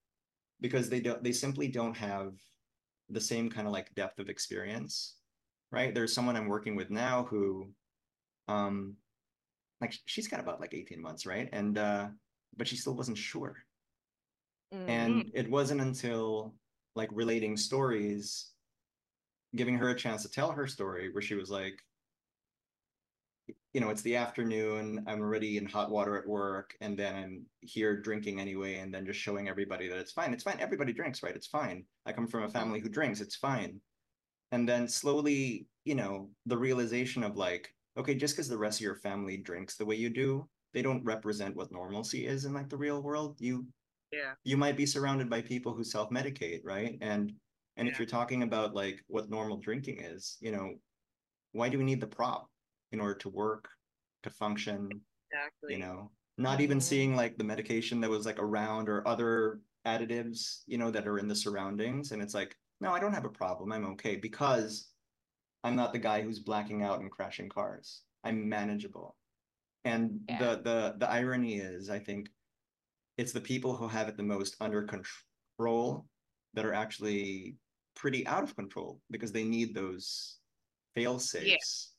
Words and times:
because 0.60 0.88
they 0.90 1.00
don't 1.00 1.22
they 1.22 1.32
simply 1.32 1.68
don't 1.68 1.96
have 1.96 2.40
the 3.08 3.20
same 3.20 3.50
kind 3.50 3.66
of 3.66 3.72
like 3.72 3.94
depth 3.94 4.18
of 4.18 4.28
experience. 4.28 5.20
Right. 5.70 5.94
There's 5.94 6.14
someone 6.14 6.36
I'm 6.36 6.48
working 6.48 6.76
with 6.76 6.90
now 6.90 7.24
who 7.24 7.74
um 8.48 8.96
like 9.80 9.94
she's 10.06 10.28
got 10.28 10.40
about 10.40 10.60
like 10.60 10.74
18 10.74 11.00
months 11.00 11.26
right? 11.26 11.48
And 11.52 11.78
uh 11.78 12.08
but 12.56 12.68
she 12.68 12.76
still 12.76 12.94
wasn't 12.94 13.18
sure. 13.18 13.56
Mm. 14.72 14.88
and 14.88 15.30
it 15.34 15.50
wasn't 15.50 15.80
until 15.80 16.54
like 16.96 17.10
relating 17.12 17.56
stories 17.56 18.50
giving 19.54 19.76
her 19.76 19.90
a 19.90 19.96
chance 19.96 20.22
to 20.22 20.30
tell 20.30 20.50
her 20.50 20.66
story 20.66 21.10
where 21.12 21.22
she 21.22 21.34
was 21.34 21.50
like 21.50 21.78
you 23.72 23.80
know 23.80 23.90
it's 23.90 24.02
the 24.02 24.16
afternoon 24.16 25.04
i'm 25.06 25.20
already 25.20 25.58
in 25.58 25.66
hot 25.66 25.90
water 25.90 26.16
at 26.16 26.26
work 26.26 26.74
and 26.80 26.98
then 26.98 27.14
i'm 27.14 27.46
here 27.60 28.00
drinking 28.00 28.40
anyway 28.40 28.76
and 28.76 28.92
then 28.92 29.04
just 29.04 29.20
showing 29.20 29.48
everybody 29.48 29.88
that 29.88 29.98
it's 29.98 30.12
fine. 30.12 30.32
It's 30.32 30.42
fine. 30.42 30.56
Everybody 30.60 30.92
drinks 30.92 31.22
right? 31.22 31.34
It's 31.36 31.46
fine. 31.46 31.84
I 32.06 32.12
come 32.12 32.26
from 32.26 32.44
a 32.44 32.48
family 32.48 32.80
who 32.80 32.88
drinks. 32.88 33.20
It's 33.20 33.36
fine. 33.36 33.80
And 34.52 34.68
then 34.68 34.88
slowly 34.88 35.66
you 35.84 35.94
know 35.94 36.30
the 36.46 36.56
realization 36.56 37.22
of 37.22 37.36
like 37.36 37.68
okay 37.96 38.14
just 38.14 38.34
because 38.34 38.48
the 38.48 38.58
rest 38.58 38.80
of 38.80 38.84
your 38.84 38.96
family 38.96 39.36
drinks 39.36 39.76
the 39.76 39.84
way 39.84 39.96
you 39.96 40.10
do 40.10 40.48
they 40.74 40.82
don't 40.82 41.04
represent 41.04 41.54
what 41.56 41.70
normalcy 41.72 42.26
is 42.26 42.44
in 42.44 42.52
like 42.52 42.68
the 42.68 42.76
real 42.76 43.00
world. 43.00 43.36
You 43.38 43.66
Yeah. 44.12 44.34
you 44.42 44.56
might 44.56 44.76
be 44.76 44.86
surrounded 44.86 45.30
by 45.30 45.40
people 45.40 45.72
who 45.72 45.84
self-medicate 45.84 46.60
right? 46.64 46.98
And 47.00 47.32
and 47.76 47.88
if 47.88 47.98
you're 47.98 48.06
talking 48.06 48.42
about 48.42 48.74
like 48.74 49.02
what 49.06 49.30
normal 49.30 49.56
drinking 49.58 50.00
is 50.00 50.36
you 50.40 50.52
know 50.52 50.74
why 51.52 51.68
do 51.68 51.78
we 51.78 51.84
need 51.84 52.00
the 52.00 52.06
prop 52.06 52.50
in 52.92 53.00
order 53.00 53.14
to 53.14 53.28
work 53.28 53.68
to 54.24 54.30
function 54.30 54.90
Exactly. 55.30 55.74
you 55.74 55.78
know? 55.78 56.10
Not 56.36 56.60
even 56.60 56.80
seeing 56.80 57.14
like 57.14 57.36
the 57.38 57.44
medication 57.44 58.00
that 58.00 58.10
was 58.10 58.26
like 58.26 58.40
around 58.40 58.88
or 58.88 59.06
other 59.06 59.60
additives 59.86 60.62
you 60.66 60.78
know 60.78 60.90
that 60.90 61.06
are 61.06 61.18
in 61.18 61.28
the 61.28 61.34
surroundings 61.34 62.10
and 62.12 62.20
it's 62.22 62.34
like 62.34 62.56
no 62.80 62.92
i 62.92 62.98
don't 62.98 63.12
have 63.12 63.24
a 63.24 63.28
problem. 63.28 63.70
I'm 63.70 63.86
okay 63.92 64.16
because 64.16 64.88
i'm 65.64 65.74
not 65.74 65.92
the 65.92 65.98
guy 65.98 66.22
who's 66.22 66.38
blacking 66.38 66.82
out 66.82 67.00
and 67.00 67.10
crashing 67.10 67.48
cars 67.48 68.02
i'm 68.22 68.48
manageable 68.48 69.16
and 69.84 70.20
Yeah. 70.28 70.38
the 70.38 70.56
the 70.62 70.94
the 70.98 71.10
irony 71.10 71.56
is 71.56 71.90
i 71.90 71.98
think 71.98 72.28
it's 73.16 73.32
the 73.32 73.40
people 73.40 73.74
who 73.76 73.88
have 73.88 74.08
it 74.08 74.16
the 74.16 74.22
most 74.22 74.56
under 74.60 74.82
control 74.82 76.06
that 76.54 76.64
are 76.64 76.74
actually 76.74 77.56
pretty 77.96 78.26
out 78.26 78.42
of 78.42 78.54
control 78.56 79.00
because 79.10 79.32
they 79.32 79.44
need 79.44 79.74
those 79.74 80.38
fail 80.94 81.18
safes 81.18 81.92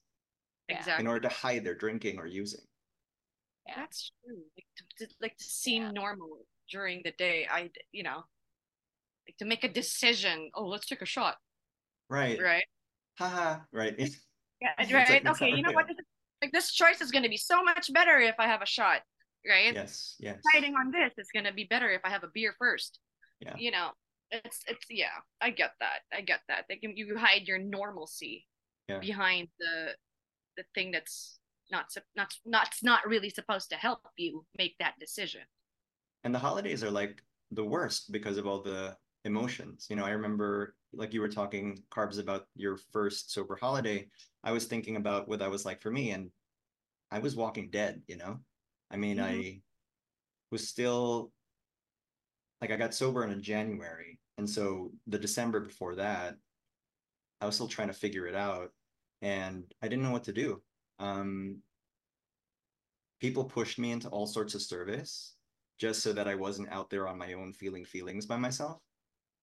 Yeah. 0.70 0.78
Exactly. 0.80 1.04
in 1.04 1.08
order 1.08 1.28
to 1.28 1.34
hide 1.34 1.64
their 1.64 1.76
drinking 1.76 2.18
or 2.20 2.26
using 2.28 2.66
Yeah. 3.68 3.76
That's 3.78 4.12
true. 4.24 4.42
Like 4.56 4.66
to, 4.78 5.08
to 5.08 5.14
like 5.22 5.38
to 5.38 5.44
seem 5.44 5.84
Yeah. 5.84 5.92
normal 5.92 6.46
during 6.70 7.02
the 7.04 7.12
day. 7.12 7.48
I 7.50 7.70
you 7.92 8.04
know, 8.04 8.24
like 9.28 9.38
to 9.38 9.46
make 9.46 9.64
a 9.64 9.72
decision. 9.72 10.50
Oh, 10.56 10.66
let's 10.66 10.86
take 10.88 11.02
a 11.02 11.06
shot. 11.06 11.36
right 12.10 12.40
Right. 12.42 12.64
Haha, 13.18 13.60
right? 13.72 13.96
Yeah, 13.98 14.70
right. 14.92 15.24
like- 15.24 15.28
okay, 15.36 15.50
you 15.50 15.62
know 15.62 15.72
what? 15.72 15.88
This 15.88 15.98
Like 16.42 16.52
this 16.52 16.72
choice 16.72 17.02
is 17.02 17.12
gonna 17.12 17.30
be 17.30 17.38
so 17.38 17.64
much 17.64 17.92
better 17.94 18.20
if 18.20 18.36
I 18.40 18.48
have 18.48 18.62
a 18.62 18.66
shot, 18.66 19.02
right? 19.48 19.74
yes, 19.74 20.16
yes. 20.20 20.38
Deciding 20.44 20.76
on 20.76 20.92
this 20.92 21.14
is 21.18 21.30
gonna 21.34 21.54
be 21.54 21.66
better 21.66 21.90
if 21.90 22.02
I 22.04 22.10
have 22.10 22.24
a 22.24 22.30
beer 22.34 22.54
first. 22.60 23.00
Yeah. 23.40 23.56
You 23.58 23.72
know, 23.72 23.90
it's 24.32 24.60
it's 24.68 24.86
yeah, 24.90 25.16
I 25.42 25.50
get 25.52 25.72
that. 25.80 26.00
I 26.14 26.22
get 26.22 26.42
that. 26.48 26.66
Like 26.70 26.80
you, 26.84 26.92
you 26.96 27.18
hide 27.18 27.48
your 27.48 27.60
normalcy 27.60 28.46
Yeah. 28.88 29.00
behind 29.00 29.48
the 29.60 29.96
the 30.58 30.64
thing 30.74 30.92
that's 30.92 31.40
not 31.72 31.92
sup- 31.92 32.12
not 32.16 32.34
not 32.46 32.70
not 32.84 33.08
really 33.08 33.30
supposed 33.30 33.70
to 33.72 33.76
help 33.76 34.00
you 34.18 34.46
make 34.58 34.76
that 34.80 34.94
decision. 35.00 35.42
And 36.24 36.34
the 36.34 36.40
holidays 36.40 36.84
are 36.84 36.92
like 36.92 37.22
the 37.52 37.64
worst 37.64 38.12
because 38.12 38.38
of 38.38 38.46
all 38.48 38.62
the 38.62 38.96
emotions. 39.26 39.88
You 39.90 39.98
know, 39.98 40.06
I 40.06 40.12
remember 40.12 40.76
like 40.94 41.14
you 41.14 41.22
were 41.22 41.30
talking 41.30 41.84
carbs 41.92 42.20
about 42.20 42.48
your 42.56 42.78
first 42.78 43.32
sober 43.32 43.56
holiday. 43.56 44.10
I 44.44 44.54
was 44.54 44.66
thinking 44.68 44.96
about 44.98 45.28
what 45.28 45.40
that 45.40 45.52
was 45.52 45.66
like 45.66 45.82
for 45.82 45.92
me 45.92 46.12
and 46.12 46.32
I 47.12 47.20
was 47.20 47.36
walking 47.36 47.70
dead, 47.72 48.04
you 48.08 48.18
know? 48.18 48.46
I 48.92 48.98
mean, 48.98 49.18
Mhm. 49.18 49.24
I 49.24 49.64
was 50.52 50.70
still 50.70 51.34
like 52.62 52.72
I 52.72 52.78
got 52.78 52.94
sober 52.94 53.24
in 53.26 53.42
January. 53.42 54.20
And 54.38 54.50
so 54.50 54.94
the 55.08 55.20
December 55.20 55.60
before 55.60 55.96
that, 55.96 56.38
I 57.42 57.46
was 57.46 57.56
still 57.56 57.68
trying 57.68 57.90
to 57.90 57.94
figure 57.94 58.28
it 58.28 58.36
out 58.36 58.74
and 59.22 59.74
I 59.82 59.88
didn't 59.88 60.04
know 60.04 60.12
what 60.12 60.26
to 60.26 60.34
do. 60.34 60.64
Um 61.00 61.64
people 63.20 63.46
pushed 63.46 63.80
me 63.80 63.92
into 63.92 64.10
all 64.10 64.28
sorts 64.28 64.56
of 64.56 64.62
service 64.62 65.36
just 65.78 66.02
so 66.02 66.14
that 66.14 66.28
I 66.28 66.36
wasn't 66.36 66.70
out 66.70 66.90
there 66.90 67.08
on 67.08 67.18
my 67.18 67.34
own 67.34 67.54
feeling 67.54 67.86
feelings 67.86 68.26
by 68.26 68.38
myself. 68.38 68.85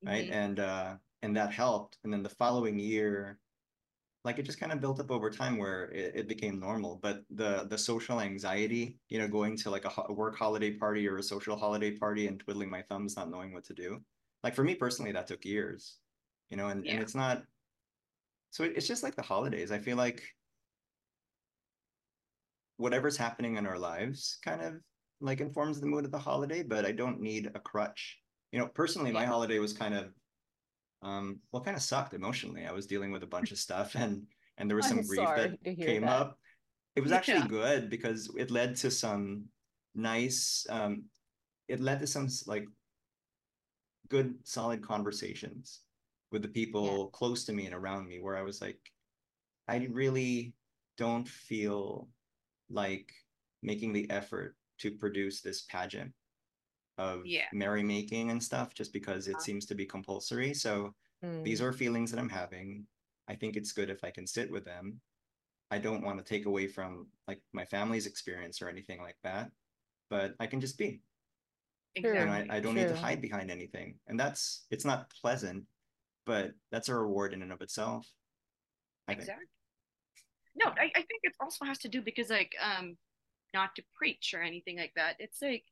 Right. 0.05 0.27
Mhm. 0.29 0.33
And 0.33 0.61
uh 0.61 0.99
and 1.23 1.37
that 1.37 1.53
helped. 1.53 1.99
And 2.05 2.13
then 2.13 2.23
the 2.23 2.29
following 2.29 2.79
year, 2.79 3.41
like 4.25 4.39
it 4.39 4.45
just 4.45 4.61
kind 4.61 4.73
of 4.73 4.81
built 4.81 5.01
up 5.01 5.11
over 5.11 5.31
time 5.31 5.59
where 5.59 5.91
it, 5.93 6.17
it 6.17 6.29
became 6.29 6.61
normal. 6.61 6.97
But 6.99 7.25
the 7.31 7.65
the 7.67 7.79
social 7.79 8.21
anxiety, 8.21 9.01
you 9.09 9.19
know, 9.19 9.29
going 9.29 9.57
to 9.59 9.71
like 9.71 9.85
a, 9.87 9.91
ho- 9.91 10.13
work 10.15 10.37
holiday 10.37 10.77
party 10.79 11.09
or 11.09 11.19
a 11.19 11.23
social 11.23 11.57
holiday 11.57 11.97
party 11.99 12.27
and 12.29 12.41
twiddling 12.41 12.71
my 12.71 12.83
thumbs, 12.83 13.17
not 13.17 13.31
knowing 13.31 13.53
what 13.53 13.65
to 13.67 13.75
do. 13.75 14.05
Like 14.45 14.55
for 14.55 14.65
me 14.65 14.75
personally, 14.77 15.13
that 15.13 15.27
took 15.29 15.45
years, 15.45 16.01
you 16.51 16.57
know, 16.57 16.69
and, 16.69 16.87
and 16.89 17.03
it's 17.03 17.15
not 17.17 17.47
so 18.51 18.65
it, 18.65 18.77
it's 18.77 18.87
just 18.87 19.03
like 19.03 19.17
the 19.17 19.23
holidays. 19.23 19.71
I 19.73 19.79
feel 19.79 19.97
like 19.97 20.23
whatever's 22.77 23.17
happening 23.17 23.57
in 23.57 23.67
our 23.67 23.79
lives 23.79 24.39
kind 24.45 24.61
of 24.63 24.83
like 25.21 25.41
informs 25.41 25.81
the 25.81 25.87
mood 25.87 26.05
of 26.05 26.11
the 26.11 26.19
holiday, 26.19 26.63
but 26.63 26.85
I 26.85 26.93
don't 26.93 27.21
need 27.21 27.47
a 27.55 27.61
crutch. 27.61 28.22
You 28.53 28.59
know, 28.59 28.67
personally, 28.67 29.13
my 29.13 29.25
holiday 29.25 29.59
was 29.59 29.73
kind 29.73 29.95
of 29.95 30.13
um 31.03 31.41
well 31.51 31.63
kind 31.63 31.77
of 31.77 31.83
sucked 31.83 32.15
emotionally. 32.15 32.67
I 32.67 32.73
was 32.73 32.87
dealing 32.87 33.11
with 33.11 33.23
a 33.23 33.27
bunch 33.27 33.51
of 33.51 33.59
stuff 33.59 33.95
and 33.97 34.27
and 34.59 34.71
there 34.71 34.77
was 34.77 34.87
some 34.87 34.99
I'm 34.99 35.07
grief 35.07 35.35
that 35.37 35.51
came 35.81 36.03
that. 36.03 36.11
up. 36.13 36.39
It 36.95 37.01
was 37.01 37.13
actually 37.13 37.43
Yeah. 37.43 37.49
good 37.49 37.91
because 37.91 38.31
it 38.37 38.51
led 38.51 38.77
to 38.77 38.91
some 38.91 39.45
nice 39.95 40.67
um 40.71 41.05
it 41.69 41.81
led 41.81 42.01
to 42.01 42.07
some 42.07 42.29
like 42.47 42.67
good 44.09 44.35
solid 44.45 44.83
conversations 44.83 45.81
with 46.31 46.43
the 46.43 46.49
people 46.49 47.09
close 47.09 47.45
to 47.45 47.53
me 47.53 47.67
and 47.67 47.75
around 47.75 48.07
me 48.07 48.21
where 48.21 48.37
I 48.37 48.43
was 48.43 48.61
like 48.61 48.79
I 49.69 49.89
really 49.91 50.55
don't 50.99 51.29
feel 51.29 52.09
like 52.71 53.13
making 53.63 53.93
the 53.93 54.11
effort 54.11 54.57
to 54.79 54.91
produce 54.91 55.41
this 55.41 55.63
pageant 55.63 56.13
of 57.03 57.27
Yeah. 57.27 57.49
merrymaking 57.53 58.31
and 58.31 58.43
stuff 58.43 58.75
just 58.75 58.93
because 58.93 59.27
it 59.27 59.33
Uh-huh. 59.33 59.41
seems 59.43 59.67
to 59.67 59.75
be 59.75 59.85
compulsory. 59.85 60.55
So 60.55 60.95
these 61.43 61.61
Mm. 61.61 61.65
are 61.65 61.73
feelings 61.73 62.11
that 62.11 62.21
I'm 62.21 62.29
having. 62.29 62.87
I 63.29 63.35
think 63.35 63.57
it's 63.57 63.73
good 63.73 63.91
if 63.91 64.05
I 64.05 64.11
can 64.11 64.27
sit 64.27 64.51
with 64.51 64.65
them. 64.65 65.01
I 65.71 65.79
don't 65.79 66.03
want 66.03 66.19
to 66.19 66.25
take 66.25 66.47
away 66.47 66.69
from 66.69 67.11
like 67.27 67.43
my 67.53 67.65
family's 67.65 68.07
experience 68.07 68.63
or 68.63 68.69
anything 68.69 69.01
like 69.01 69.19
that, 69.23 69.51
but 70.11 70.35
I 70.39 70.47
can 70.47 70.61
just 70.61 70.79
be. 70.79 71.03
Sure. 71.97 72.15
And 72.15 72.31
I, 72.31 72.57
I 72.57 72.61
don't 72.61 72.75
need 72.75 72.89
to 72.89 72.95
hide 72.95 73.21
behind 73.21 73.51
anything. 73.51 73.99
And 74.07 74.19
that's 74.19 74.67
it's 74.71 74.85
not 74.85 75.11
pleasant, 75.11 75.67
but 76.25 76.55
that's 76.71 76.89
a 76.89 76.95
reward 76.95 77.33
in 77.35 77.43
and 77.43 77.53
of 77.53 77.63
itself. 77.63 78.07
I 79.09 79.13
think. 79.15 79.23
Exactly. 79.23 79.47
No, 80.55 80.67
I, 80.71 80.91
I 80.95 81.03
think 81.03 81.21
it 81.23 81.35
also 81.41 81.65
has 81.65 81.79
to 81.79 81.89
do 81.89 82.03
because 82.03 82.31
like 82.31 82.55
um 82.61 82.97
not 83.55 83.75
to 83.77 83.83
preach 83.95 84.35
or 84.35 84.43
anything 84.43 84.79
like 84.79 84.95
that. 84.95 85.17
It's 85.19 85.41
like 85.43 85.65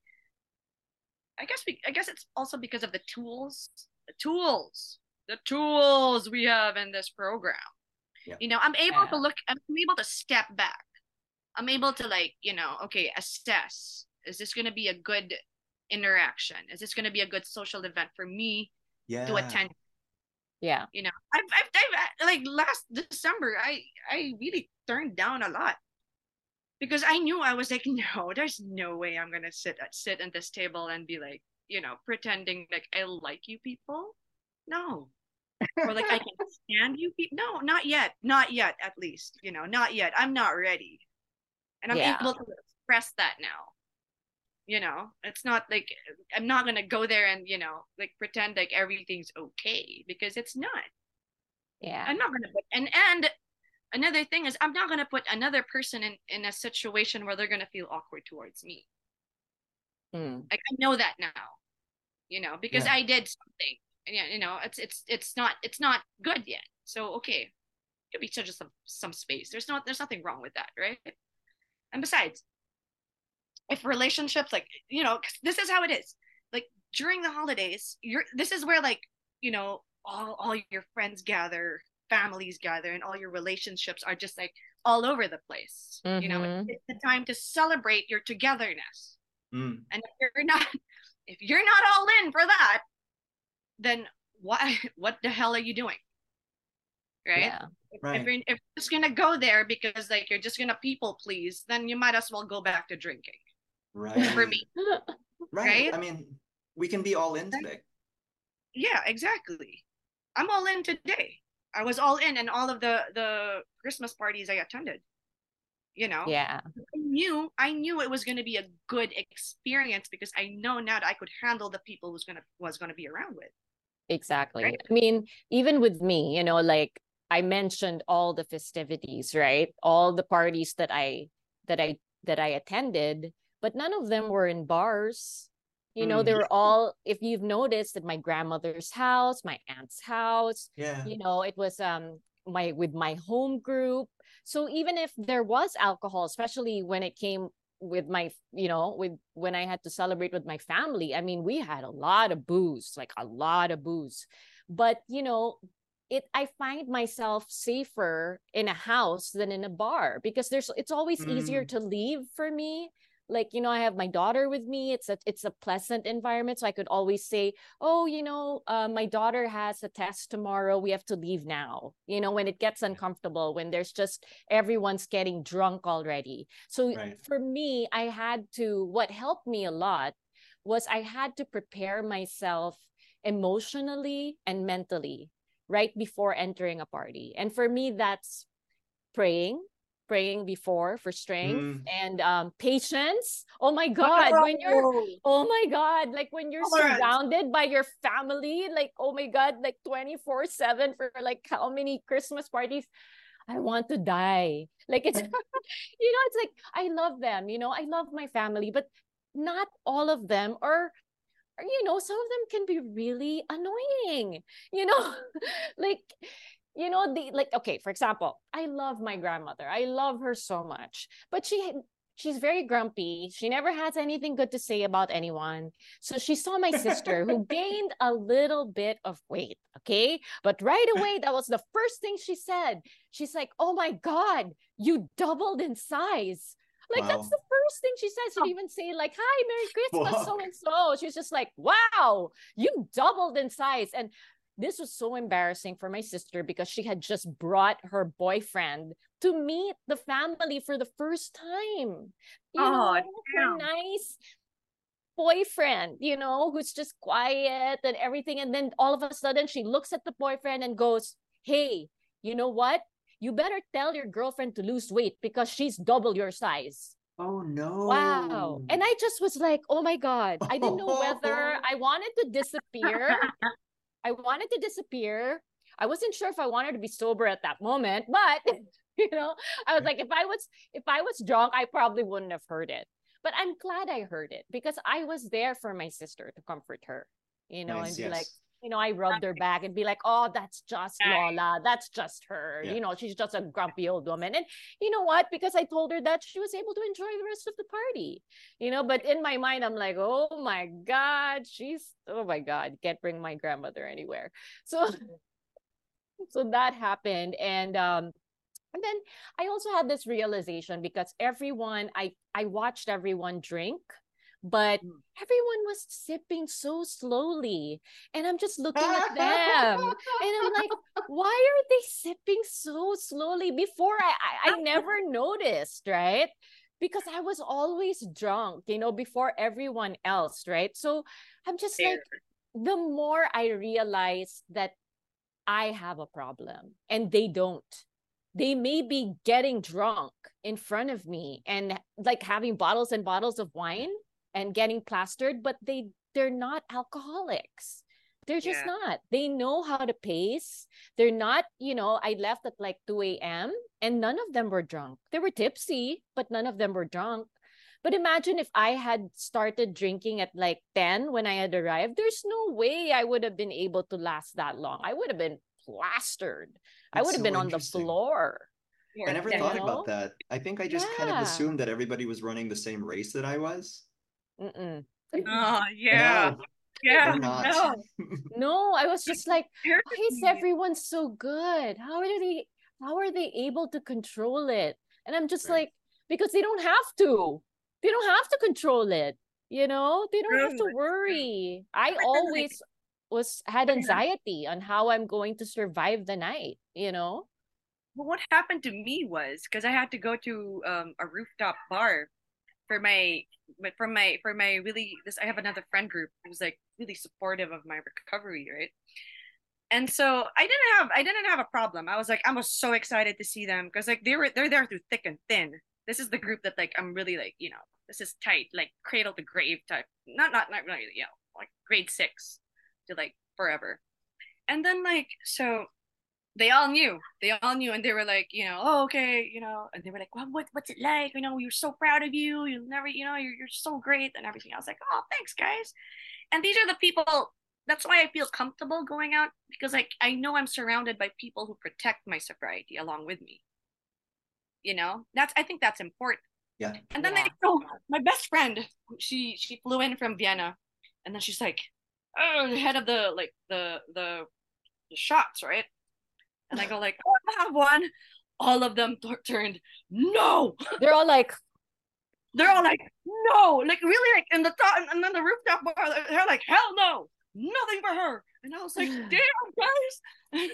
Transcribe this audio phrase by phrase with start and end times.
[1.41, 3.71] I guess we I guess it's also because of the tools.
[4.07, 4.99] The tools.
[5.29, 7.55] The tools we have in this program.
[8.27, 8.37] Yeah.
[8.41, 9.07] You know, I'm able Yeah.
[9.07, 10.85] to look I'm able to step back.
[11.57, 14.07] I'm able to like, you know, okay, assess.
[14.27, 15.35] Is this gonna be a good
[15.91, 16.57] interaction?
[16.73, 18.71] Is this gonna be a good social event for me
[19.09, 19.27] Yeah.
[19.27, 19.71] to attend?
[20.61, 20.85] Yeah.
[20.93, 21.71] you know I've, I've,
[22.21, 25.77] I've like last december i i really turned down a lot
[26.81, 30.21] because i knew i was like no there's no way i'm gonna sit at sit
[30.21, 34.17] at this table and be like you know pretending like i like you people.
[34.67, 35.09] No.
[35.77, 39.53] Or like i can stand you people no not yet not yet at least you
[39.53, 40.99] know not yet i'm not ready.
[41.83, 42.17] And i'm Yeah.
[42.21, 43.71] able to express that now.
[44.67, 48.13] You know it's not like uh, i'm not gonna go there and you know like
[48.19, 50.89] pretend like everything's okay because it's not.
[51.81, 52.05] Yeah.
[52.09, 53.31] i'm not gonna put and and
[53.93, 57.49] another thing is i'm not gonna put another person in in a situation where they're
[57.49, 58.87] gonna feel awkward towards me.
[60.15, 60.45] Mm.
[60.51, 61.31] like i know that now
[62.29, 62.95] you know because Yeah.
[62.95, 63.77] i did something
[64.07, 66.65] and yeah you know it's it's it's not it's not good yet.
[66.85, 67.53] So okay
[68.13, 69.51] could be just some some space.
[69.51, 70.99] There's not there's nothing wrong with that right?
[71.93, 72.43] And besides
[73.69, 76.17] if relationships like you know 'cause this is how it is.
[76.53, 79.01] Like during the holidays you're this is where like
[79.41, 84.37] you know all, all your friends gather families gather and all your relationships are just
[84.37, 84.53] like
[84.85, 86.65] all over the place you know Mhm.
[86.69, 89.17] it's the time to celebrate your togetherness
[89.55, 90.67] Mm, and if you're not
[91.27, 92.83] if you're not all in for that
[93.79, 94.07] then
[94.43, 95.99] why what the hell are you doing
[97.27, 97.67] right Yeah.
[97.93, 98.21] if, Right.
[98.21, 101.65] if you're, if you're just gonna go there because like you're just gonna people please
[101.69, 103.41] then you might as well go back to drinking
[103.95, 104.27] right.
[104.35, 104.69] for me
[105.53, 105.91] Right.
[105.91, 105.95] right?
[105.95, 106.39] I mean,
[106.77, 107.81] we can be all in today.
[108.75, 109.85] yeah exactly
[110.37, 111.40] i'm all in today
[111.75, 115.01] i was all in and all of the the christmas parties i attended
[115.95, 116.61] you know Yeah.
[116.77, 120.79] i knew i knew it was going to be a good experience because i know
[120.81, 123.51] now that i could handle the people who's gonna was going to be around with
[124.11, 124.65] Exactly.
[124.65, 124.81] Right.
[124.91, 129.73] I mean, even with me, you know, like I mentioned all the festivities, right?
[129.85, 131.29] All the parties that I
[131.69, 135.49] that I that I attended, but none of them were in bars.
[135.95, 136.25] You know, Mm.
[136.25, 141.03] they were all if you've noticed at my grandmother's house, my aunt's house, Yeah.
[141.05, 144.09] you know, it was um my with my home group.
[144.45, 147.49] So even if there was alcohol, especially when it came
[147.81, 151.43] with my you know with when i had to celebrate with my family i mean
[151.43, 154.27] we had a lot of booze like a lot of booze
[154.69, 155.57] but you know
[156.11, 160.91] it I find myself safer in a house than in a bar because there's it's
[160.91, 161.69] always easier Mm.
[161.69, 162.91] to leave for me.
[163.31, 164.93] Like, you know, I have my daughter with me.
[164.93, 166.59] It's a it's a pleasant environment.
[166.61, 170.79] So I could always say, oh, you know, uh, my daughter has a test tomorrow.
[170.79, 171.95] We have to leave now.
[172.07, 176.49] You know, when it gets uncomfortable, when there's just everyone's getting drunk already.
[176.69, 177.19] So Right.
[177.23, 180.15] for me, I had to what helped me a lot
[180.65, 182.77] was I had to prepare myself
[183.25, 185.31] emotionally and mentally
[185.69, 187.35] right before entering a party.
[187.37, 188.47] And for me, that's
[189.15, 189.63] praying,
[190.11, 191.87] praying before for strength Mm.
[191.87, 193.47] and um, patience.
[193.63, 194.83] Oh my God, when you're,
[195.23, 196.99] oh my God, like when you're Tolerance.
[196.99, 202.03] surrounded by your family, like, oh my God, like 24 7 for like how many
[202.11, 202.83] Christmas parties.
[203.47, 204.67] I want to die.
[204.91, 205.23] Like it's,
[206.03, 208.91] you know, it's like I love them, you know, I love my family, but
[209.31, 210.91] not all of them are
[211.61, 214.41] you know some of them can be really annoying
[214.73, 215.15] you know
[215.79, 216.01] like
[216.81, 220.65] you know the like okay for example i love my grandmother i love her so
[220.65, 221.73] much but she
[222.17, 226.59] she's very grumpy she never has anything good to say about anyone so she saw
[226.59, 231.47] my sister who gained a little bit of weight okay but right away that was
[231.47, 236.57] the first thing she said she's like oh my god you doubled in size
[236.91, 237.09] like Wow.
[237.09, 238.33] that's the first thing she said.
[238.35, 240.97] She didn't even say like, "Hi, Merry Christmas," so and so.
[240.99, 244.11] She was just like, "Wow, you doubled in size." And
[244.61, 249.37] this was so embarrassing for my sister because she had just brought her boyfriend to
[249.37, 252.13] meet the family for the first time.
[252.53, 253.03] You Oh, know,
[253.37, 254.17] her nice
[255.17, 258.41] boyfriend, you know, who's just quiet and everything.
[258.41, 261.89] And then all of a sudden, she looks at the boyfriend and goes, "Hey,
[262.23, 262.83] you know what?"
[263.21, 266.97] You better tell your girlfriend to lose weight because she's double your size.
[267.21, 267.85] Oh no.
[267.85, 268.63] Wow.
[268.71, 270.39] And I just was like, oh my God.
[270.49, 273.13] I didn't know whether I wanted to disappear.
[274.05, 275.43] I wanted to disappear.
[275.79, 278.55] I wasn't sure if I wanted to be sober at that moment, but
[278.99, 279.35] you know,
[279.67, 282.71] I was like, if I was if I was drunk, I probably wouldn't have heard
[282.71, 282.87] it.
[283.23, 286.81] But I'm glad I heard it because I was there for my sister to comfort
[286.87, 287.07] her,
[287.49, 288.13] you know, Nice, and be yes.
[288.13, 288.27] like,
[288.63, 291.35] you know, I rubbed her back and be like, oh, that's just Nice.
[291.37, 291.61] Lola.
[291.65, 292.63] That's just her.
[292.65, 292.73] Yeah.
[292.73, 294.35] You know, she's just a grumpy old woman.
[294.35, 294.45] And
[294.81, 295.27] you know what?
[295.31, 298.23] Because I told her that she was able to enjoy the rest of the party.
[298.59, 302.77] You know, but in my mind, I'm like, oh my God, she's oh my God,
[302.83, 304.31] can't bring my grandmother anywhere.
[304.65, 304.91] So
[306.29, 307.35] so that happened.
[307.41, 308.13] And um
[308.73, 308.95] and then
[309.39, 313.81] I also had this realization because everyone I I watched everyone drink,
[314.43, 315.03] but Mm.
[315.21, 317.81] everyone was sipping so slowly.
[318.15, 319.81] And I'm just looking at them.
[319.81, 320.71] And I'm like,
[321.07, 323.51] why are they sipping so slowly?
[323.51, 324.13] Before I,
[324.47, 326.29] I, I never noticed, right?
[326.81, 330.75] Because I was always drunk, you know, before everyone else, right?
[330.77, 331.05] So
[331.47, 331.99] I'm just like,
[332.55, 334.73] the more I realize that
[335.47, 337.65] I have a problem and they don't.
[338.35, 340.13] They may be getting drunk
[340.45, 343.91] in front of me and like having bottles and bottles of wine
[344.35, 347.85] and getting plastered, but they they're not alcoholics.
[348.27, 348.75] They're just Yeah.
[348.79, 349.01] not.
[349.11, 350.67] They know how to pace.
[350.97, 353.53] They're not, you know, I left at like 2 a.m.
[353.81, 354.99] and none of them were drunk.
[355.11, 357.29] They were tipsy, but none of them were drunk.
[357.83, 362.23] But imagine if I had started drinking at like 10 when I had arrived, there's
[362.27, 364.81] no way I would have been able to last that long.
[364.85, 366.53] I would have been plastered.
[366.93, 368.39] I would have so been on the floor.
[369.07, 369.63] I never thought know?
[369.63, 370.13] about that.
[370.31, 373.25] I think I just kind of assumed that everybody was running the same race that
[373.25, 373.85] I was.
[374.41, 374.85] Mm-mm.
[375.27, 376.45] Oh yeah, No,
[376.83, 377.15] yeah.
[377.21, 377.45] not.
[377.45, 377.75] No,
[378.37, 381.77] No, I was just like, Here's why is everyone so good?
[381.79, 382.47] How are they
[382.81, 384.77] how are they able to control it?
[385.07, 385.69] And I'm just Right.
[385.69, 385.73] like,
[386.09, 387.43] because they don't have to.
[387.83, 389.17] They don't have to control it.
[389.51, 391.65] You know, they don't have to worry.
[391.75, 392.63] I But then, like- always
[393.11, 397.27] was had anxiety on how I'm going to survive the night, you know?
[397.97, 401.57] Well, what happened to me was because I had to go to um, a rooftop
[401.69, 402.07] bar
[402.71, 403.25] for my
[403.77, 407.51] for my for my really this I have another friend group who's like really supportive
[407.51, 408.71] of my recovery, right?
[409.73, 411.89] And so I didn't have I didn't have a problem.
[411.89, 414.49] I was like I was so excited to see them because like they were they're
[414.49, 415.55] there through thick and thin.
[415.89, 418.71] This is the group that like I'm really like you know this is tight like
[418.85, 419.87] cradle to grave type.
[420.07, 422.39] Not not not really you know like grade six
[422.89, 423.81] to like forever.
[424.47, 425.67] And then like so
[426.41, 426.99] they all knew.
[427.23, 429.91] They all knew, and they were like, you know, oh, okay, you know, and they
[429.91, 431.13] were like, well, what, what's it like?
[431.15, 432.47] You know, we're so proud of you.
[432.47, 434.53] You'll never, you know, you're, you're so great and everything.
[434.53, 435.73] I was like, oh, thanks, guys.
[436.33, 437.33] And these are the people.
[437.67, 441.47] That's why I feel comfortable going out because, like, I know I'm surrounded by people
[441.47, 443.43] who protect my sobriety along with me.
[444.63, 446.25] You know, that's I think that's important.
[446.59, 446.73] Yeah.
[446.95, 447.23] And then Yeah.
[447.23, 448.67] like, so my best friend,
[448.99, 450.57] she she flew in from Vienna,
[451.05, 451.61] and then she's like,
[452.19, 454.25] oh, the head of the like the the
[454.91, 455.65] the shots, right?
[456.51, 457.85] And I go like, oh, I have one.
[458.39, 459.61] All of them t- turned
[459.91, 460.55] no.
[460.81, 461.33] They're all like,
[462.35, 465.89] They're all like, no, like really, like in the top, and then the rooftop bar,
[465.89, 468.25] like, they're like, hell no, nothing for her.
[468.43, 470.01] And I was like, damn, guys.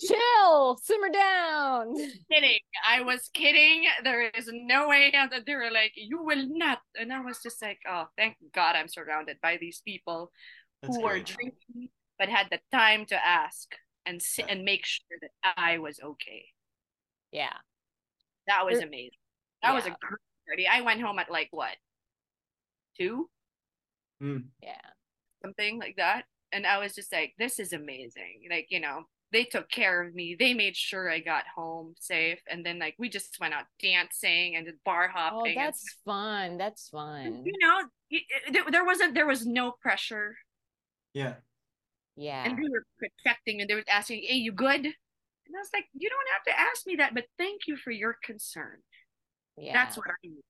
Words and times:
chill, 0.00 0.78
simmer 0.82 1.08
down. 1.10 1.94
kidding. 2.30 2.58
I 2.86 3.02
was 3.02 3.30
kidding. 3.32 3.84
There 4.04 4.28
is 4.28 4.50
no 4.52 4.88
way 4.88 5.10
that 5.12 5.46
they 5.46 5.54
were 5.54 5.70
like, 5.70 5.92
you 5.96 6.22
will 6.22 6.46
not. 6.48 6.80
And 6.96 7.12
I 7.12 7.20
was 7.20 7.38
just 7.42 7.62
like, 7.62 7.78
oh, 7.88 8.06
thank 8.18 8.36
God 8.52 8.76
I'm 8.76 8.88
surrounded 8.88 9.38
by 9.42 9.58
these 9.58 9.80
people 9.84 10.30
That's 10.82 10.96
who 10.96 11.06
are 11.06 11.20
drinking 11.20 11.88
but 12.22 12.28
had 12.28 12.46
the 12.50 12.60
time 12.70 13.04
to 13.06 13.26
ask 13.26 13.74
and 14.06 14.20
sit 14.22 14.46
Yeah. 14.46 14.52
and 14.54 14.64
make 14.64 14.84
sure 14.84 15.18
that 15.20 15.30
I 15.56 15.78
was 15.78 16.00
okay. 16.00 16.46
Yeah. 17.30 17.56
That 18.46 18.64
was 18.64 18.78
There- 18.78 18.88
amazing. 18.88 19.18
That 19.62 19.74
was 19.74 19.84
a 19.86 19.90
great 19.90 20.20
party. 20.48 20.66
I 20.68 20.80
went 20.80 21.00
home 21.00 21.18
at 21.18 21.30
like 21.30 21.48
what? 21.52 21.76
Two? 22.98 23.30
Mm. 24.20 24.48
Yeah. 24.62 24.80
Something 25.42 25.78
like 25.78 25.96
that. 25.96 26.24
And 26.52 26.66
I 26.66 26.78
was 26.78 26.94
just 26.94 27.12
like, 27.12 27.34
this 27.38 27.58
is 27.58 27.72
amazing. 27.72 28.42
Like, 28.50 28.66
you 28.70 28.80
know, 28.80 29.04
they 29.30 29.44
took 29.44 29.70
care 29.70 30.02
of 30.02 30.14
me. 30.14 30.36
They 30.38 30.52
made 30.52 30.76
sure 30.76 31.08
I 31.08 31.20
got 31.20 31.44
home 31.56 31.94
safe. 31.98 32.40
And 32.50 32.66
then 32.66 32.78
like 32.78 32.94
we 32.98 33.08
just 33.08 33.38
went 33.40 33.54
out 33.54 33.64
dancing 33.80 34.56
and 34.56 34.66
did 34.66 34.74
bar 34.84 35.10
Oh, 35.14 35.18
hopping. 35.18 35.52
and 35.56 35.60
that's 35.66 35.96
fun. 36.04 36.58
That's 36.58 36.88
fun. 36.90 37.42
you 37.46 37.52
know 37.60 37.84
y- 38.10 38.20
y- 38.30 38.52
there, 38.52 38.64
there 38.70 38.84
wasn't 38.84 39.14
there 39.14 39.26
was 39.26 39.46
no 39.46 39.72
pressure 39.80 40.36
Yeah. 41.14 41.36
Yeah. 42.16 42.44
and 42.46 42.56
they 42.58 42.68
were 42.68 42.84
protecting 42.98 43.60
and 43.60 43.68
they 43.70 43.74
were 43.74 43.84
asking 43.88 44.22
hey 44.26 44.36
you 44.36 44.52
good 44.52 44.84
and 44.84 45.56
i 45.56 45.58
was 45.58 45.70
like 45.72 45.86
you 45.94 46.08
don't 46.08 46.28
have 46.34 46.44
to 46.44 46.60
ask 46.60 46.86
me 46.86 46.96
that 46.96 47.14
but 47.14 47.24
thank 47.38 47.62
you 47.66 47.76
for 47.76 47.90
your 47.90 48.16
concern 48.24 48.78
Yeah. 49.56 49.72
that's 49.72 49.96
what 49.96 50.06
i 50.08 50.14
need 50.26 50.42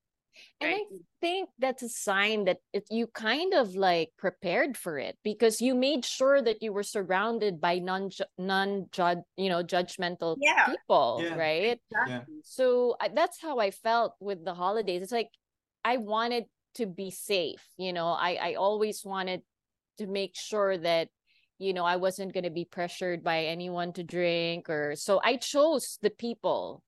And 0.61 0.71
right? 0.73 0.81
I 0.89 0.97
think 1.21 1.49
that's 1.59 1.83
a 1.83 1.89
sign 1.89 2.45
that 2.45 2.57
it, 2.73 2.85
you 2.89 3.05
kind 3.07 3.53
of 3.53 3.75
like 3.75 4.09
prepared 4.17 4.75
for 4.77 4.97
it 4.97 5.15
because 5.23 5.61
you 5.61 5.75
made 5.75 6.03
sure 6.05 6.41
that 6.41 6.61
you 6.61 6.73
were 6.73 6.83
surrounded 6.83 7.61
by 7.61 7.77
non 7.79 8.09
non 8.37 8.87
judge 8.91 9.21
you 9.37 9.49
know 9.49 9.61
judgmental 9.63 10.37
Yeah. 10.41 10.65
people, 10.65 11.21
Yeah. 11.21 11.35
right? 11.37 11.79
Exactly. 11.91 12.41
So 12.43 12.95
I, 12.99 13.09
that's 13.13 13.39
how 13.41 13.59
I 13.59 13.69
felt 13.71 14.13
with 14.19 14.43
the 14.43 14.53
holidays. 14.53 15.01
It's 15.03 15.11
like 15.13 15.29
I 15.85 15.97
wanted 15.97 16.45
to 16.75 16.87
be 16.87 17.11
safe, 17.11 17.61
you 17.77 17.93
know. 17.93 18.07
I 18.07 18.37
I 18.41 18.53
always 18.55 19.05
wanted 19.05 19.41
to 20.01 20.07
make 20.07 20.33
sure 20.35 20.77
that 20.77 21.09
you 21.63 21.73
know 21.73 21.85
I 21.85 21.95
wasn't 21.95 22.33
going 22.33 22.43
to 22.43 22.49
be 22.49 22.65
pressured 22.65 23.23
by 23.23 23.45
anyone 23.45 23.93
to 23.93 24.03
drink 24.03 24.69
or 24.69 24.95
so 24.95 25.21
I 25.23 25.37
chose 25.37 25.97
the 26.01 26.09
people 26.09 26.83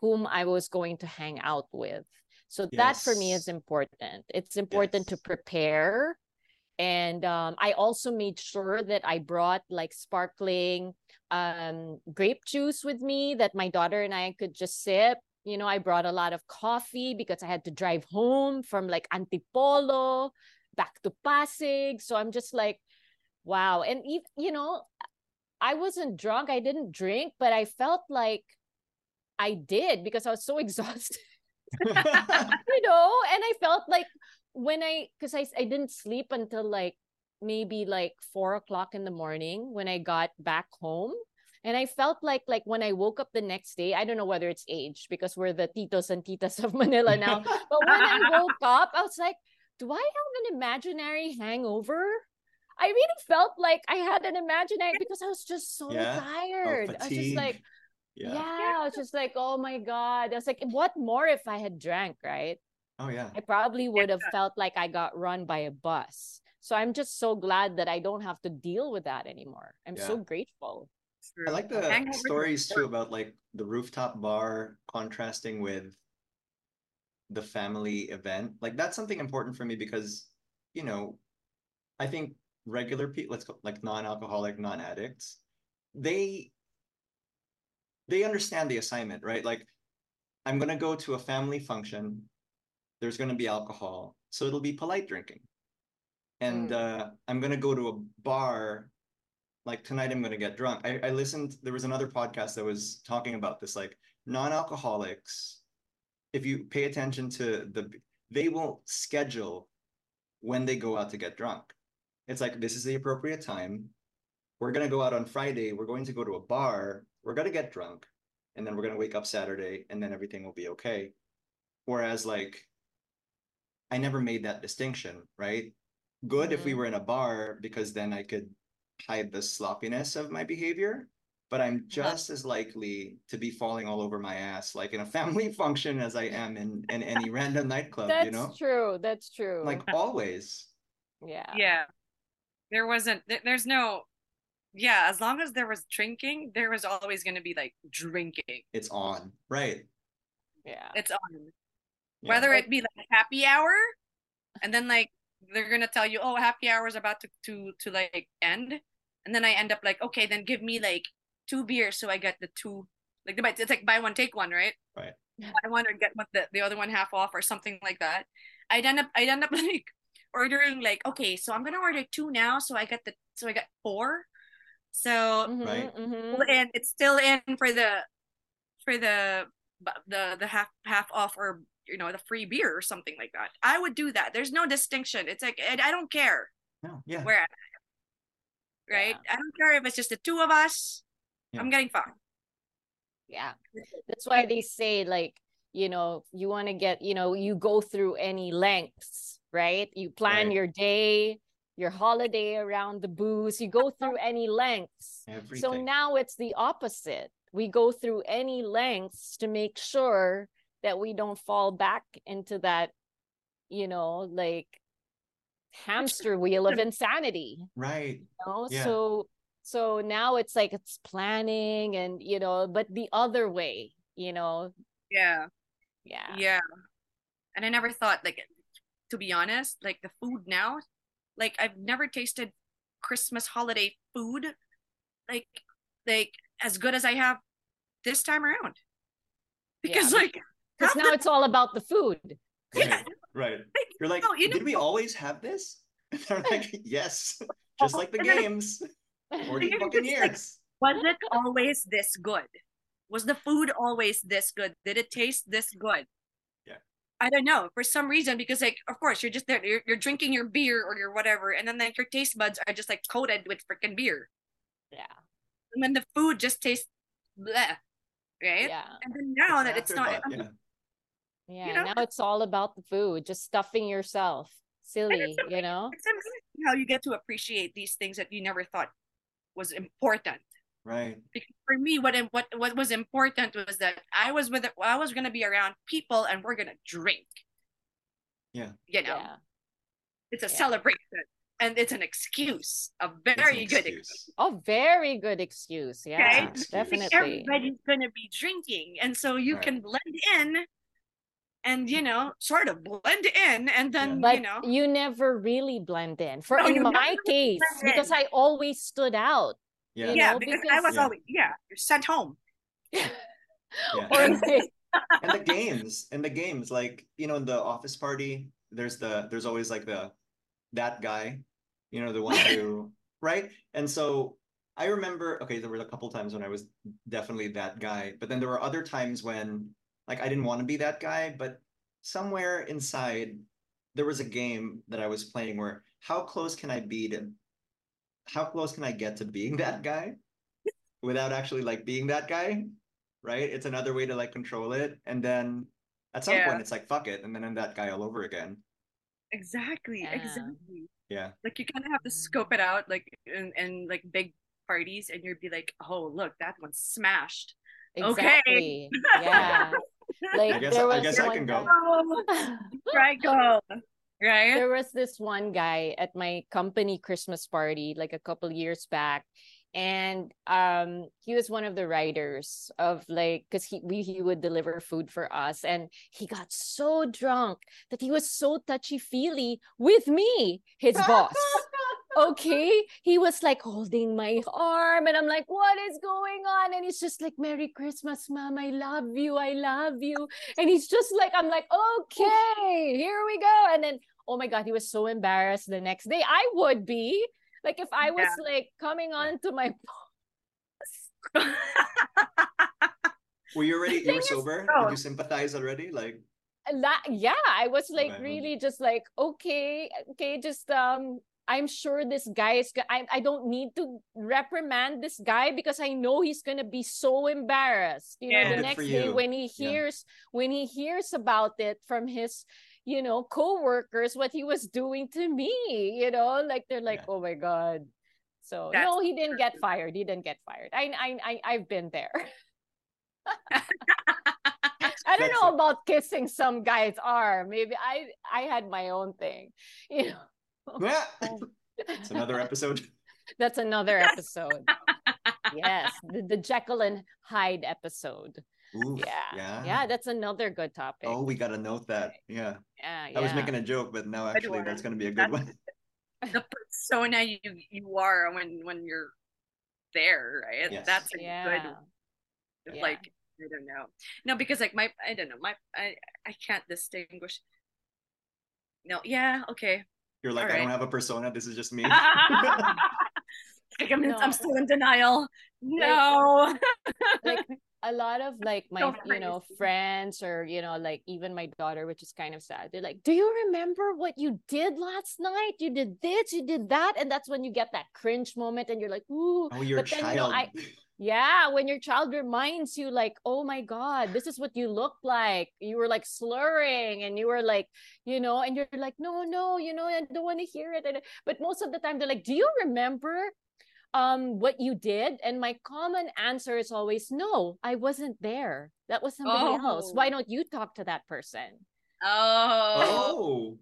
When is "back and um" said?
368.90-371.06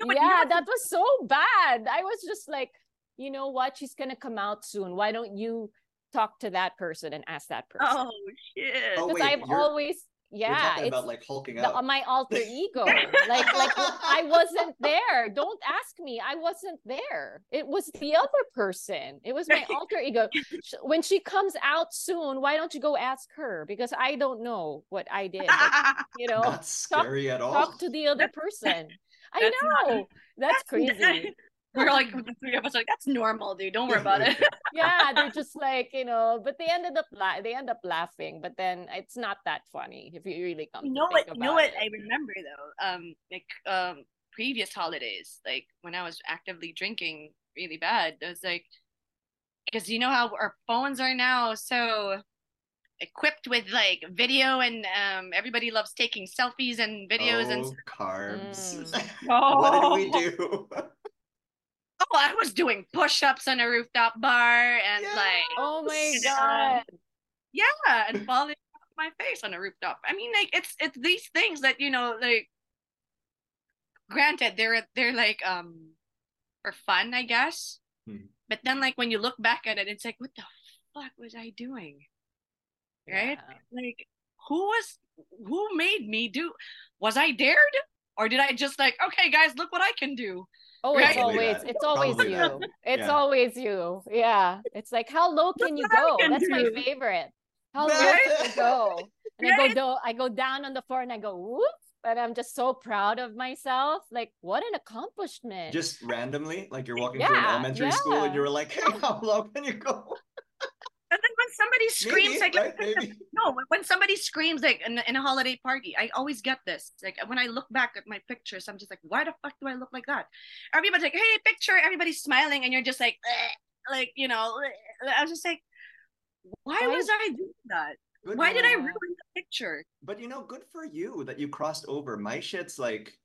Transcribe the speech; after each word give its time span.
No, 0.00 0.06
but 0.06 0.16
you 0.16 0.22
yeah 0.22 0.44
that 0.48 0.64
was 0.66 0.88
so 0.90 1.02
bad. 1.26 1.86
I 1.90 2.02
was 2.02 2.20
just 2.26 2.48
like 2.48 2.70
you 3.16 3.30
know 3.30 3.48
what? 3.48 3.76
She's 3.76 3.94
gonna 3.94 4.14
come 4.16 4.38
out 4.38 4.64
soon. 4.64 4.94
Why 4.94 5.10
don't 5.12 5.36
you 5.36 5.70
talk 6.12 6.38
to 6.40 6.50
that 6.50 6.76
person 6.78 7.12
and 7.12 7.24
ask 7.26 7.48
that 7.48 7.68
person? 7.70 7.96
Oh 7.98 8.12
shit. 8.56 8.74
Oh, 8.98 9.08
because 9.08 9.20
wait, 9.20 9.30
i've 9.32 9.38
you're- 9.40 9.54
always 9.54 9.96
you're 9.96 10.17
yeah 10.30 10.78
it's 10.78 10.88
about 10.88 11.06
like 11.06 11.22
hulking 11.26 11.56
the, 11.56 11.66
uh, 11.66 11.78
out. 11.78 11.84
my 11.84 12.02
alter 12.06 12.36
ego. 12.36 12.84
Like 13.28 13.52
like 13.56 13.72
i 13.76 14.22
wasn't 14.26 14.74
there. 14.80 15.28
Don't 15.34 15.60
ask 15.66 15.98
me. 16.00 16.20
I 16.24 16.34
wasn't 16.36 16.80
there. 16.84 17.42
It 17.50 17.66
was 17.66 17.90
the 18.00 18.14
other 18.16 18.44
person. 18.54 19.20
It 19.24 19.34
was 19.34 19.48
my 19.48 19.64
alter 19.74 19.98
ego. 19.98 20.28
When 20.82 21.02
she 21.02 21.20
comes 21.20 21.54
out 21.62 21.92
soon 21.94 22.40
why 22.40 22.56
don't 22.56 22.74
you 22.74 22.80
go 22.80 22.96
ask 22.96 23.28
her? 23.36 23.64
Because 23.66 23.92
i 23.98 24.14
don't 24.16 24.42
know 24.42 24.84
what 24.90 25.06
i 25.10 25.26
did. 25.28 25.46
But, 25.46 25.96
you 26.18 26.28
know 26.28 26.40
Not 26.42 26.64
scary 26.64 27.30
at 27.30 27.40
all. 27.40 27.52
talk 27.52 27.78
to 27.80 27.88
the 27.88 28.06
other 28.08 28.28
person. 28.28 28.88
I 29.32 29.40
that's 29.40 29.56
not- 29.62 29.88
know. 29.88 30.08
That's 30.36 30.62
crazy 30.64 31.34
We're 31.74 31.86
like 31.86 32.10
the 32.26 32.34
three 32.40 32.56
of 32.56 32.64
us 32.64 32.74
are 32.74 32.78
like 32.78 32.86
that's 32.88 33.06
normal, 33.06 33.54
dude. 33.54 33.72
Don't 33.74 33.88
worry 33.88 34.00
about 34.00 34.20
it. 34.20 34.36
yeah 34.72 35.12
they're 35.14 35.30
just 35.30 35.56
like 35.60 35.90
you 35.92 36.04
know 36.04 36.40
but 36.44 36.56
they 36.58 36.66
ended 36.66 36.96
up 36.96 37.06
la- 37.12 37.40
they 37.40 37.54
end 37.54 37.70
up 37.70 37.80
laughing 37.84 38.40
but 38.42 38.52
then 38.58 38.86
it's 38.92 39.16
not 39.16 39.38
that 39.46 39.62
funny 39.72 40.12
if 40.14 40.26
you 40.26 40.44
really 40.44 40.68
come 40.74 40.84
You 40.84 40.90
to 40.92 40.94
know 40.94 41.06
what? 41.10 41.24
think 41.24 41.36
You 41.36 41.42
know 41.44 41.54
what? 41.54 41.64
it. 41.66 41.74
I 41.80 41.88
remember 41.92 42.32
though. 42.36 42.86
Um, 42.86 43.14
like 43.32 43.46
um, 43.66 44.04
previous 44.32 44.72
holidays, 44.74 45.40
like 45.46 45.66
when 45.82 45.94
I 45.94 46.02
was 46.02 46.20
actively 46.26 46.72
drinking 46.76 47.32
really 47.56 47.76
bad, 47.78 48.16
it 48.20 48.26
was 48.28 48.42
like 48.44 48.64
because 49.70 49.88
you 49.88 49.98
know 49.98 50.08
how 50.10 50.28
our 50.28 50.54
phones 50.66 51.00
are 51.00 51.14
now 51.14 51.54
so 51.54 52.20
equipped 53.00 53.46
with 53.46 53.64
like 53.70 54.02
video 54.10 54.58
and 54.60 54.84
um 54.86 55.30
everybody 55.32 55.70
loves 55.70 55.92
taking 55.92 56.26
selfies 56.26 56.78
and 56.80 57.08
videos 57.08 57.48
and 57.48 57.64
oh, 57.64 57.74
carbs. 57.86 58.74
Mm. 59.28 59.60
what 59.60 59.80
did 59.80 59.92
we 59.92 60.10
do? 60.10 60.68
Oh 62.00 62.16
I 62.18 62.34
was 62.34 62.52
doing 62.52 62.84
push-ups 62.92 63.48
on 63.48 63.60
a 63.60 63.68
rooftop 63.68 64.20
bar 64.20 64.76
and 64.78 65.02
Yeah. 65.02 65.14
like 65.16 65.50
oh 65.58 65.82
my 65.82 65.94
Yes. 65.94 66.24
god 66.24 66.82
yeah 67.52 68.04
and 68.08 68.24
falling 68.26 68.54
off 68.74 68.82
my 68.96 69.10
face 69.18 69.42
on 69.42 69.54
a 69.54 69.60
rooftop 69.60 69.98
i 70.04 70.12
mean 70.14 70.30
like 70.32 70.50
it's 70.52 70.74
it's 70.80 70.98
these 71.00 71.28
things 71.34 71.62
that 71.62 71.80
you 71.80 71.88
know 71.90 72.16
like 72.20 72.46
granted 74.10 74.54
they're 74.56 74.86
they're 74.94 75.12
like 75.14 75.40
um 75.46 75.92
for 76.62 76.72
fun 76.72 77.14
i 77.14 77.22
guess 77.22 77.80
Hmm. 78.06 78.32
but 78.48 78.60
then 78.64 78.80
like 78.80 78.96
when 78.96 79.10
you 79.10 79.18
look 79.18 79.34
back 79.38 79.62
at 79.66 79.76
it 79.78 79.86
it's 79.88 80.04
like 80.04 80.16
what 80.18 80.30
the 80.36 80.42
fuck 80.94 81.12
was 81.18 81.34
i 81.36 81.50
doing 81.56 81.98
right 83.10 83.38
Yeah. 83.38 83.58
like 83.72 84.06
who 84.48 84.60
was 84.72 84.98
who 85.46 85.76
made 85.76 86.08
me 86.08 86.28
do 86.28 86.52
was 87.00 87.16
i 87.16 87.32
dared 87.32 87.76
or 88.16 88.28
did 88.28 88.40
i 88.40 88.52
just 88.52 88.78
like 88.78 88.96
okay 89.04 89.30
guys 89.30 89.52
look 89.56 89.70
what 89.72 89.82
i 89.82 89.92
can 89.98 90.14
do 90.14 90.46
Oh, 90.84 90.96
Right? 90.96 91.04
it's 91.04 91.16
Probably 91.16 91.38
always 91.38 91.62
that. 91.62 91.66
it's 91.70 91.84
always 91.84 92.16
Probably 92.16 92.30
you. 92.30 92.38
that. 92.38 92.70
It's 92.84 93.08
Yeah. 93.08 93.10
always 93.10 93.56
you. 93.56 94.02
Yeah. 94.10 94.62
It's 94.72 94.92
like 94.92 95.08
how 95.08 95.30
low 95.32 95.52
can 95.52 95.76
you 95.76 95.88
go? 95.88 96.26
That's 96.28 96.48
my 96.48 96.64
favorite. 96.74 97.30
How 97.74 97.88
low 97.88 98.18
can 98.18 98.34
you 98.38 98.50
go? 98.52 99.10
And 99.38 99.46
I 99.48 99.52
go 99.52 99.68
Right? 99.68 99.74
do 99.74 99.96
I 100.04 100.12
go 100.12 100.28
down 100.28 100.64
on 100.64 100.74
the 100.74 100.82
floor 100.82 101.02
and 101.02 101.12
I 101.12 101.18
go 101.18 101.36
whoop, 101.36 101.78
and 102.04 102.18
I'm 102.18 102.34
just 102.34 102.54
so 102.54 102.74
proud 102.74 103.18
of 103.18 103.34
myself. 103.36 104.02
Like 104.10 104.32
what 104.40 104.64
an 104.66 104.74
accomplishment. 104.74 105.72
Just 105.72 106.00
randomly, 106.02 106.68
like 106.70 106.86
you're 106.88 106.96
walking 106.96 107.20
through 107.20 107.36
an 107.38 107.44
Yeah, 107.44 107.50
elementary 107.50 107.90
school 107.92 108.22
and 108.24 108.34
you 108.34 108.40
were 108.40 108.48
like, 108.50 108.72
"Hey, 108.72 108.90
how 109.02 109.20
low 109.20 109.44
can 109.44 109.64
you 109.64 109.74
go?" 109.74 110.16
When 111.48 111.54
somebody 111.56 111.88
screams 111.88 112.40
Maybe, 112.40 112.58
like 112.58 112.78
right? 112.78 113.12
No, 113.32 113.52
when- 113.52 113.64
when 113.68 113.84
somebody 113.84 114.16
screams 114.16 114.62
like 114.62 114.82
in, 114.86 114.98
in 114.98 115.16
a 115.16 115.22
holiday 115.22 115.56
party, 115.62 115.96
I 115.98 116.10
always 116.14 116.42
get 116.42 116.58
this. 116.66 116.92
Like 117.02 117.16
when 117.26 117.38
I 117.38 117.46
look 117.46 117.66
back 117.70 117.94
at 117.96 118.04
my 118.06 118.20
pictures, 118.28 118.68
I'm 118.68 118.78
just 118.78 118.90
like, 118.90 119.00
why 119.02 119.24
the 119.24 119.34
fuck 119.42 119.54
do 119.60 119.68
I 119.68 119.74
look 119.74 119.90
like 119.92 120.06
that? 120.06 120.26
Everybody's 120.74 121.04
like, 121.04 121.14
hey, 121.14 121.38
picture, 121.44 121.76
everybody's 121.82 122.20
smiling, 122.22 122.64
and 122.64 122.72
you're 122.72 122.82
just 122.82 123.00
like, 123.00 123.16
"Eh," 123.24 123.92
like 123.96 124.12
you 124.16 124.28
know, 124.28 124.58
eh. 124.64 125.10
I 125.16 125.22
was 125.22 125.30
just 125.30 125.44
like, 125.44 125.62
why 126.64 126.78
Why- 126.80 126.88
was 126.96 127.08
I 127.10 127.28
doing 127.28 127.52
that? 127.66 127.96
Good 128.26 128.36
Why 128.36 128.52
did 128.52 128.64
I 128.64 128.72
ruin 128.74 128.92
the 129.20 129.40
picture? 129.40 129.84
But 130.02 130.20
you 130.20 130.28
know, 130.28 130.42
good 130.42 130.64
for 130.72 130.84
you 130.84 131.24
that 131.24 131.38
you 131.38 131.48
crossed 131.48 131.84
over. 131.88 132.16
My 132.16 132.40
shit's 132.40 132.78
like, 132.78 133.16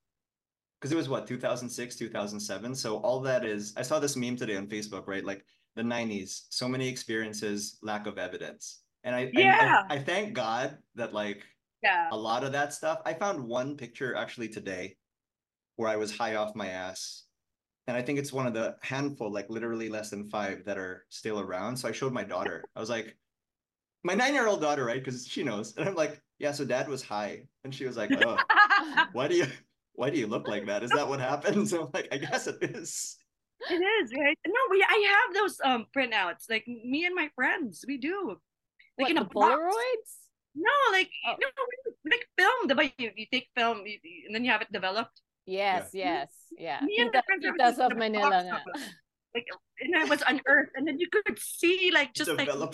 because 0.80 0.91
it 0.91 0.95
was 0.95 1.09
what 1.09 1.26
2006, 1.28 1.95
2007. 1.95 2.76
So 2.76 2.97
all 2.97 3.19
that 3.21 3.43
is, 3.43 3.74
I 3.76 3.82
saw 3.82 3.99
this 3.99 4.15
meme 4.15 4.36
today 4.36 4.55
on 4.55 4.67
Facebook, 4.67 5.07
right? 5.07 5.26
Like 5.26 5.43
the 5.76 5.82
90s, 5.84 6.43
so 6.49 6.67
many 6.67 6.88
experiences, 6.88 7.78
lack 7.82 8.05
of 8.07 8.17
evidence. 8.17 8.82
And 9.03 9.15
I, 9.15 9.19
I- 9.19 9.24
I- 9.24 9.32
Yeah. 9.36 9.84
I, 9.89 9.99
thank 9.99 10.34
God 10.34 10.78
that 10.95 11.13
like 11.13 11.43
Yeah. 11.82 12.07
a 12.11 12.17
lot 12.17 12.43
of 12.43 12.51
that 12.53 12.74
stuff. 12.74 12.99
I 13.05 13.13
found 13.13 13.43
one 13.43 13.76
picture 13.78 14.15
actually 14.15 14.49
today 14.49 14.97
where 15.76 15.89
I 15.89 15.95
was 15.95 16.15
high 16.15 16.36
off 16.36 16.55
my 16.55 16.67
ass. 16.69 17.24
And 17.88 17.97
I 17.97 18.01
think 18.01 18.17
it's 18.19 18.32
one 18.32 18.47
of 18.47 18.53
the 18.53 18.78
handful, 18.82 19.30
like 19.32 19.49
literally 19.49 19.89
less 19.89 20.09
than 20.09 20.30
five 20.30 20.63
that 20.65 20.78
are 20.78 21.05
still 21.09 21.39
around. 21.39 21.76
So 21.76 21.89
I 21.89 21.91
showed 21.91 22.13
my 22.13 22.24
daughter. 22.24 22.63
I 22.76 22.80
was 22.80 22.89
like, 22.89 23.17
my 24.05 24.13
nine-year-old 24.13 24.61
daughter, 24.61 24.86
right? 24.86 25.03
Because 25.03 25.28
she 25.28 25.43
knows. 25.43 25.76
And 25.76 25.88
I'm 25.89 25.95
like, 25.95 26.21
yeah, 26.39 26.51
so 26.53 26.63
dad 26.65 26.88
was 26.88 27.03
high. 27.03 27.43
And 27.63 27.74
she 27.76 27.86
was 27.86 27.97
like, 27.97 28.11
oh, 28.26 28.38
why 29.13 29.28
do 29.28 29.36
you 29.36 29.47
why 29.95 30.09
do 30.09 30.17
you 30.17 30.28
look 30.28 30.47
like 30.47 30.65
that? 30.67 30.84
Is 30.84 30.91
that 30.91 31.07
what 31.07 31.19
happens? 31.19 31.71
I'm 31.74 31.88
like, 31.93 32.07
I 32.11 32.17
guess 32.17 32.47
it 32.47 32.57
is. 32.61 33.17
It 33.70 33.82
is 34.03 34.11
right. 34.18 34.38
No, 34.47 34.61
we 34.70 34.84
I 34.88 34.97
have 35.14 35.36
those 35.36 35.59
um 35.64 35.86
printouts. 35.95 36.49
Like 36.49 36.66
me 36.68 37.05
and 37.05 37.16
my 37.16 37.30
friends, 37.36 37.84
we 37.88 37.97
do. 37.97 38.38
Like 38.97 39.07
what, 39.07 39.11
in 39.11 39.18
a 39.18 39.24
the. 39.24 39.30
Polaroids? 39.30 40.11
No, 40.55 40.72
like 40.91 41.09
Oh. 41.28 41.36
no, 41.39 41.47
we- 41.70 42.11
like 42.11 42.28
film. 42.38 42.68
The 42.68 42.76
but 42.76 42.91
you, 42.99 43.11
you 43.16 43.26
take 43.32 43.47
film 43.55 43.86
you, 43.86 43.97
you- 44.03 44.24
and 44.28 44.36
then 44.36 44.43
you 44.45 44.51
have 44.51 44.61
it 44.61 44.72
developed. 44.72 45.22
Yes, 45.45 45.89
yes, 45.93 46.30
yeah. 46.57 46.80
Me 46.82 46.97
and 46.99 47.11
my 47.11 47.20
Tita- 47.20 47.24
friends 47.26 47.80
have 47.80 47.91
of 47.91 47.97
Manila 47.97 48.38
of. 48.43 48.61
Like 49.36 49.47
and 49.82 49.95
it 50.03 50.09
was 50.09 50.22
unearthed, 50.28 50.72
and 50.76 50.88
then 50.88 50.99
you 50.99 51.07
could 51.09 51.39
see 51.39 51.89
like 51.91 52.14
just 52.14 52.30
like 52.32 52.47
wow. 52.53 52.70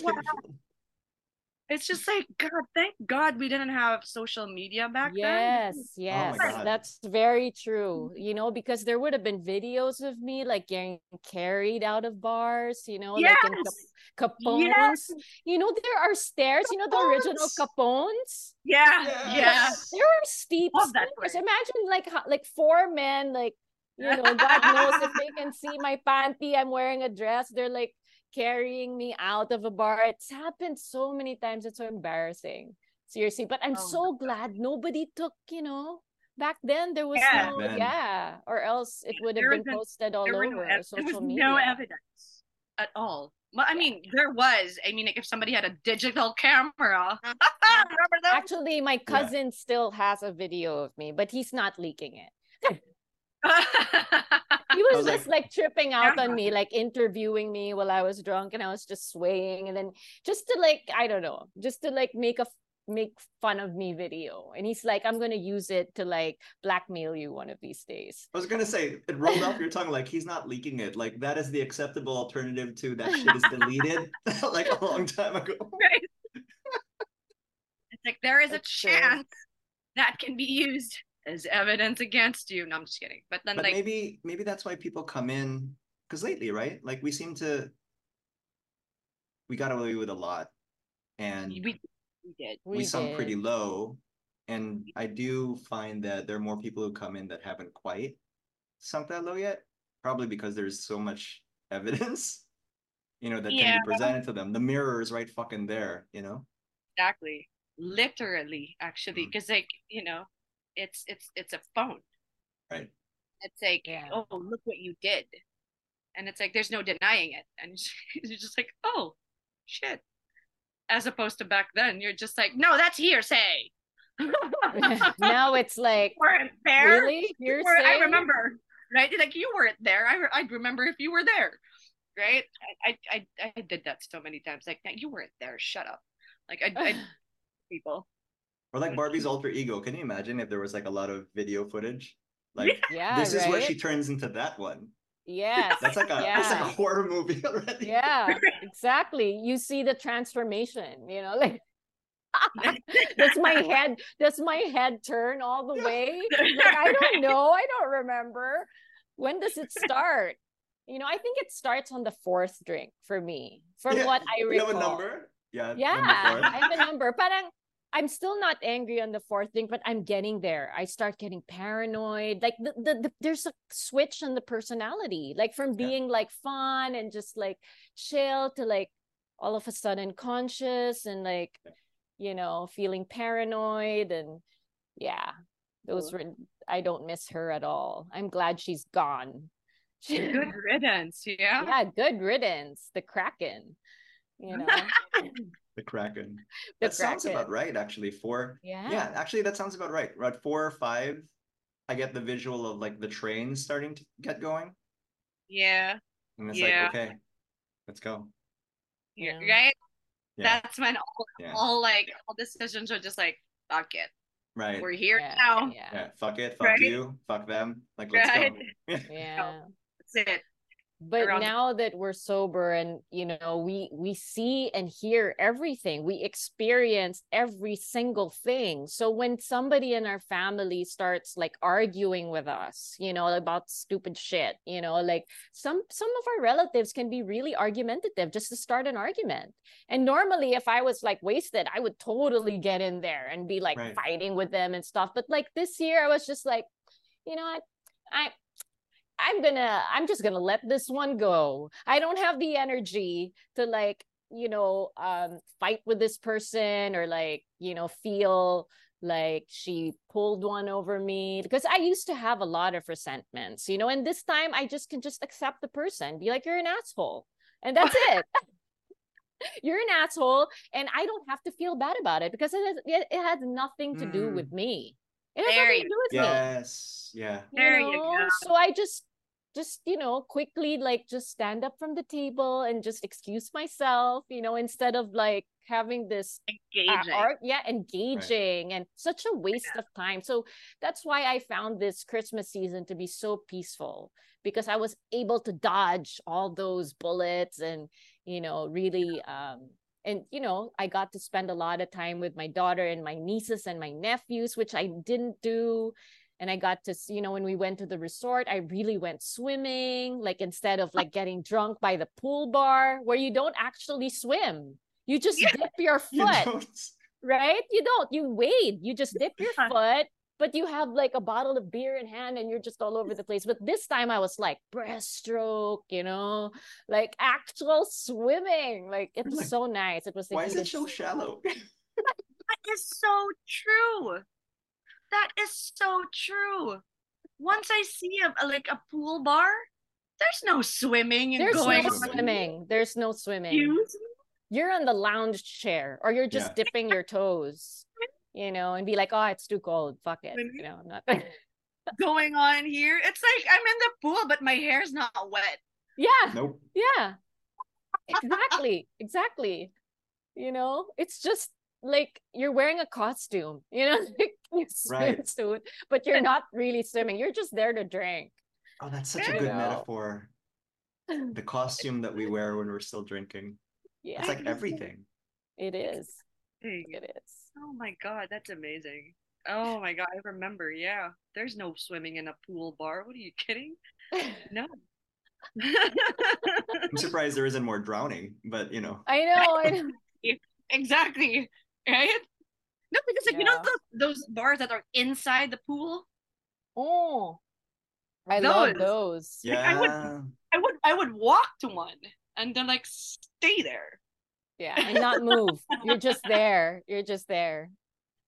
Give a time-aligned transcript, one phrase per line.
[1.69, 6.05] It's just like God, thank God we didn't have social media back Yes, oh then.
[6.05, 6.65] yes, God.
[6.65, 8.09] that's very true.
[8.11, 8.21] Mm-hmm.
[8.25, 10.99] You know, because there would have been videos of me like getting
[11.31, 13.75] carried out of bars, you know, like in Yes.
[14.17, 14.65] Cap- Capones.
[14.65, 15.11] Yes.
[15.45, 18.53] You know, there are stairs, you know, the original Capones.
[18.65, 19.35] Yeah, yeah.
[19.35, 19.89] Yes.
[19.91, 21.35] There are steep stairs.
[21.35, 23.53] Imagine like like four men, like
[23.97, 27.49] you know, God knows if they can see my panty, I'm wearing a dress.
[27.53, 27.93] They're like
[28.33, 30.01] carrying me out of a bar.
[30.05, 31.65] It's happened so many times.
[31.65, 32.75] It's so embarrassing.
[33.07, 33.45] Seriously.
[33.45, 36.01] But I'm Oh so glad nobody took, you know,
[36.37, 37.49] back then there was Yeah.
[37.49, 37.77] no then.
[37.77, 38.37] yeah.
[38.45, 41.21] Or else it would have been wasn't- posted all over no ev- there social was
[41.21, 41.43] media.
[41.43, 42.43] no evidence
[42.77, 43.33] at all.
[43.51, 43.79] Well, I Yeah.
[43.79, 44.77] mean, there was.
[44.85, 47.83] I mean, like if somebody had a digital camera, uh-huh.
[47.89, 48.35] remember that?
[48.35, 52.31] Actually, my cousin still has a video of me, but he's not leaking it.
[54.75, 56.23] he was, was just like- like, tripping out Yeah.
[56.23, 59.77] on me, like interviewing me while I was drunk, and I was just swaying, and
[59.77, 59.91] then
[60.25, 62.45] just to like I don't know, just to like make a
[62.87, 67.15] make fun of me video, and he's like, I'm gonna use it to like blackmail
[67.15, 68.27] you one of these days.
[68.33, 70.95] I was gonna say it rolled off your tongue like he's not leaking it.
[70.95, 74.09] Like that is the acceptable alternative to that shit is deleted
[74.53, 75.53] like a long time ago.
[75.71, 76.01] Right.
[77.91, 78.91] it's like there is a That's true.
[78.91, 79.27] chance
[79.95, 82.65] that can be used as evidence against you.
[82.65, 83.21] No, I'm just kidding.
[83.29, 85.75] But then, But like, maybe maybe that's why people come in
[86.07, 86.79] because lately, right?
[86.83, 87.69] Like we seem to
[89.49, 90.47] we got away with a lot,
[91.17, 91.79] and we,
[92.23, 92.59] we did.
[92.65, 93.15] we, We sunk did.
[93.15, 93.97] pretty low.
[94.47, 98.17] And I do find that there are more people who come in that haven't quite
[98.79, 99.61] sunk that low yet.
[100.01, 102.45] Probably because there's so much evidence.
[103.21, 103.63] you know, that Yeah.
[103.73, 104.53] can be presented to them.
[104.53, 106.45] The mirror is right fucking there, you know?
[106.97, 107.47] exactly
[107.77, 109.31] literally actually Mm.
[109.31, 110.23] because like you know
[110.79, 111.99] it's it's it's a phone.
[112.71, 112.89] Right.
[113.41, 114.07] it's like Yeah.
[114.13, 115.25] oh look what you did.
[116.15, 117.45] And it's like there's no denying it.
[117.61, 119.15] And it's you're just like oh
[119.65, 120.01] shit.
[120.89, 123.71] As opposed to back then you're just like no that's hearsay.
[125.19, 127.01] Now it's like weren't there.
[127.01, 127.35] really?
[127.39, 128.59] You you're were- i remember
[128.93, 129.11] right?
[129.17, 130.05] Like you weren't there.
[130.07, 131.59] I, re- i'd remember if you were there
[132.17, 132.43] right?
[132.85, 134.63] I, I i i did that so many times.
[134.67, 135.55] Like you weren't there.
[135.57, 136.01] Shut up.
[136.49, 136.95] Like i i
[137.71, 138.07] people
[138.73, 139.79] Or like Barbie's alter ego.
[139.79, 142.15] Can you imagine if there was like a lot of video footage?
[142.55, 143.49] Like yeah this is right?
[143.49, 144.87] what she turns into that one.
[145.25, 147.85] yes That's like a that's like a horror movie already.
[147.85, 151.61] yeah exactly you see the transformation you know like
[153.17, 157.63] does my head does my head turn all the way like i don't know i
[157.69, 158.65] don't remember
[159.15, 160.35] when does it start
[160.87, 164.21] you know i think it starts on the fourth drink for me from Yeah, what
[164.25, 165.29] i You have a number?
[165.51, 165.73] Yeah.
[165.77, 167.45] yeah i have a number parang
[167.93, 170.71] i'm still not angry on the fourth drink but i'm getting there.
[170.77, 172.41] I start getting paranoid.
[172.41, 175.87] Like the, the, the there's a switch in the personality like from Yeah.
[175.87, 177.57] being like fun and just like
[177.95, 178.89] chill to like
[179.39, 181.51] all of a sudden conscious and like
[182.17, 184.41] you know feeling paranoid and
[184.97, 185.31] yeah
[185.85, 186.21] those were
[186.67, 188.07] i don't miss her at all.
[188.13, 189.49] I'm glad she's gone.
[190.07, 190.35] Good
[190.71, 191.63] riddance yeah.
[191.65, 193.75] Yeah good riddance the kraken
[194.37, 194.67] you know
[195.79, 196.35] The Kraken.
[196.81, 198.11] the that sounds about right, actually.
[198.11, 198.59] Four.
[198.63, 200.11] yeah Yeah, actually, that sounds about right.
[200.17, 201.23] Right, four or five.
[201.87, 204.75] I get the visual of like the train starting to get going,
[205.47, 205.97] yeah
[206.37, 206.83] and it's Yeah.
[206.83, 207.15] like, okay,
[207.87, 208.27] let's go.
[209.15, 209.53] yeah, Yeah.
[209.55, 209.73] right
[210.37, 213.37] Yeah, that's when all, yeah, all like all decisions are just like
[213.71, 214.09] fuck it
[214.55, 214.81] right.
[214.81, 216.79] we're here yeah, now yeah Yeah, fuck it, fuck Right.
[216.79, 217.83] you, fuck them.
[217.97, 218.53] Like, let's Right.
[218.87, 218.95] go.
[219.09, 219.61] yeah
[219.99, 220.41] that's it
[221.01, 226.03] but around- now that we're sober and you know we we see and hear everything
[226.03, 228.85] we experience every single thing.
[228.87, 234.17] So when somebody in our family starts like arguing with us you know about stupid
[234.17, 238.55] shit you know like some some of our relatives can be really argumentative just to
[238.55, 239.53] start an argument.
[239.87, 243.59] And normally if i was like wasted i would totally get in there and be
[243.59, 243.95] like Right.
[243.95, 245.11] fighting with them and stuff.
[245.15, 246.65] But like this year i was just like
[247.25, 247.61] you know what?
[248.11, 248.29] I
[249.19, 251.69] I'm gonna, I'm just gonna let this one go.
[251.85, 257.07] I don't have the energy to like, you know, um, fight with this person or
[257.07, 258.67] like, you know, feel
[259.01, 263.69] like she pulled one over me because I used to have a lot of resentments,
[263.69, 266.57] you know, and this time I just can just accept the person, be like, you're
[266.57, 267.25] an asshole,
[267.63, 268.25] and that's it.
[269.63, 272.77] you're an asshole, and I don't have to feel bad about it because it has,
[272.85, 274.95] it, it has nothing to do with me.
[275.35, 277.41] It has There nothing to do with me Yes, yeah.
[277.53, 278.27] There you go.
[278.41, 279.03] so i just
[279.59, 284.23] just you know quickly like just stand up from the table and just excuse myself
[284.29, 287.13] you know instead of like having this uh, engaging.
[287.13, 290.21] art yeah engaging and such a waste of time.
[290.23, 290.45] So
[290.81, 294.11] that's why i found this christmas season to be so peaceful
[294.43, 297.89] because i was able to dodge all those bullets and
[298.25, 299.69] you know really um
[300.05, 303.03] and you know i got to spend a lot of time with my daughter and
[303.03, 305.91] my nieces and my nephews which i didn't do
[306.39, 308.97] and i got to s- you know when we went to the resort i really
[308.97, 313.55] went swimming like instead of like getting drunk by the pool bar where you don't
[313.57, 314.75] actually swim
[315.05, 315.51] you just Yeah.
[315.57, 316.79] dip your foot don't.
[317.23, 320.07] right you don't you wade you just dip your foot
[320.39, 323.13] but you have like a bottle of beer in hand and you're just all over
[323.13, 326.51] the place but this time i was like breaststroke you know
[326.87, 330.67] like actual swimming like it was Like, so nice it was like Why is it
[330.67, 331.41] so shallow?
[332.49, 333.13] That is so
[333.47, 334.19] true.
[335.11, 336.77] That is so true.
[337.39, 339.49] Once I see a, a- like a pool bar,
[340.19, 341.97] there's no swimming and There's going no on.
[342.11, 342.65] swimming.
[342.69, 343.53] There's no swimming.
[343.53, 343.95] Excuse
[344.49, 346.63] You're on the lounge chair or you're just Yeah.
[346.65, 347.85] dipping your toes,
[348.33, 349.97] you know, and be like, oh, it's too cold.
[350.03, 350.35] Fuck it.
[350.37, 351.03] You know, I'm not.
[351.99, 352.99] going on here.
[353.03, 355.57] It's like I'm in the pool, but my hair's not wet.
[355.97, 356.33] yeah.
[356.35, 356.59] nope.
[356.75, 357.13] Yeah.
[358.07, 358.87] Exactly.
[358.99, 359.71] exactly.
[360.35, 361.49] You know, it's just
[361.81, 365.19] like you're wearing a costume, you know, like your Right.
[365.19, 367.17] swimsuit, but you're not really swimming.
[367.17, 368.31] You're just there to drink.
[368.81, 369.55] Oh, that's such a good know.
[369.57, 370.29] metaphor.
[371.33, 373.57] The costume that we wear when we're still drinking.
[374.03, 374.19] Yeah.
[374.19, 375.05] It's like everything.
[375.57, 376.07] It is.
[376.61, 377.31] It is.
[377.57, 379.15] Oh my god, that's amazing.
[379.47, 380.69] Oh my god, I remember.
[380.71, 383.03] Yeah, there's no swimming in a pool bar.
[383.05, 383.75] What are you kidding?
[384.51, 384.67] No.
[385.63, 388.99] I'm surprised there isn't more drowning, but you know.
[389.07, 389.57] I know.
[389.63, 390.35] I know.
[390.69, 391.49] exactly.
[391.87, 392.09] Right?
[392.91, 396.07] No, because like you know those, those bars that are inside the pool.
[396.75, 397.39] Oh,
[398.29, 398.79] I love Those.
[398.79, 399.39] those.
[399.45, 400.21] Like, I would- Yeah.
[400.53, 401.95] I would I would walk to one
[402.37, 403.99] and then like stay there.
[404.57, 405.59] Yeah, and not move.
[405.83, 406.81] You're just there.
[406.87, 407.69] You're just there.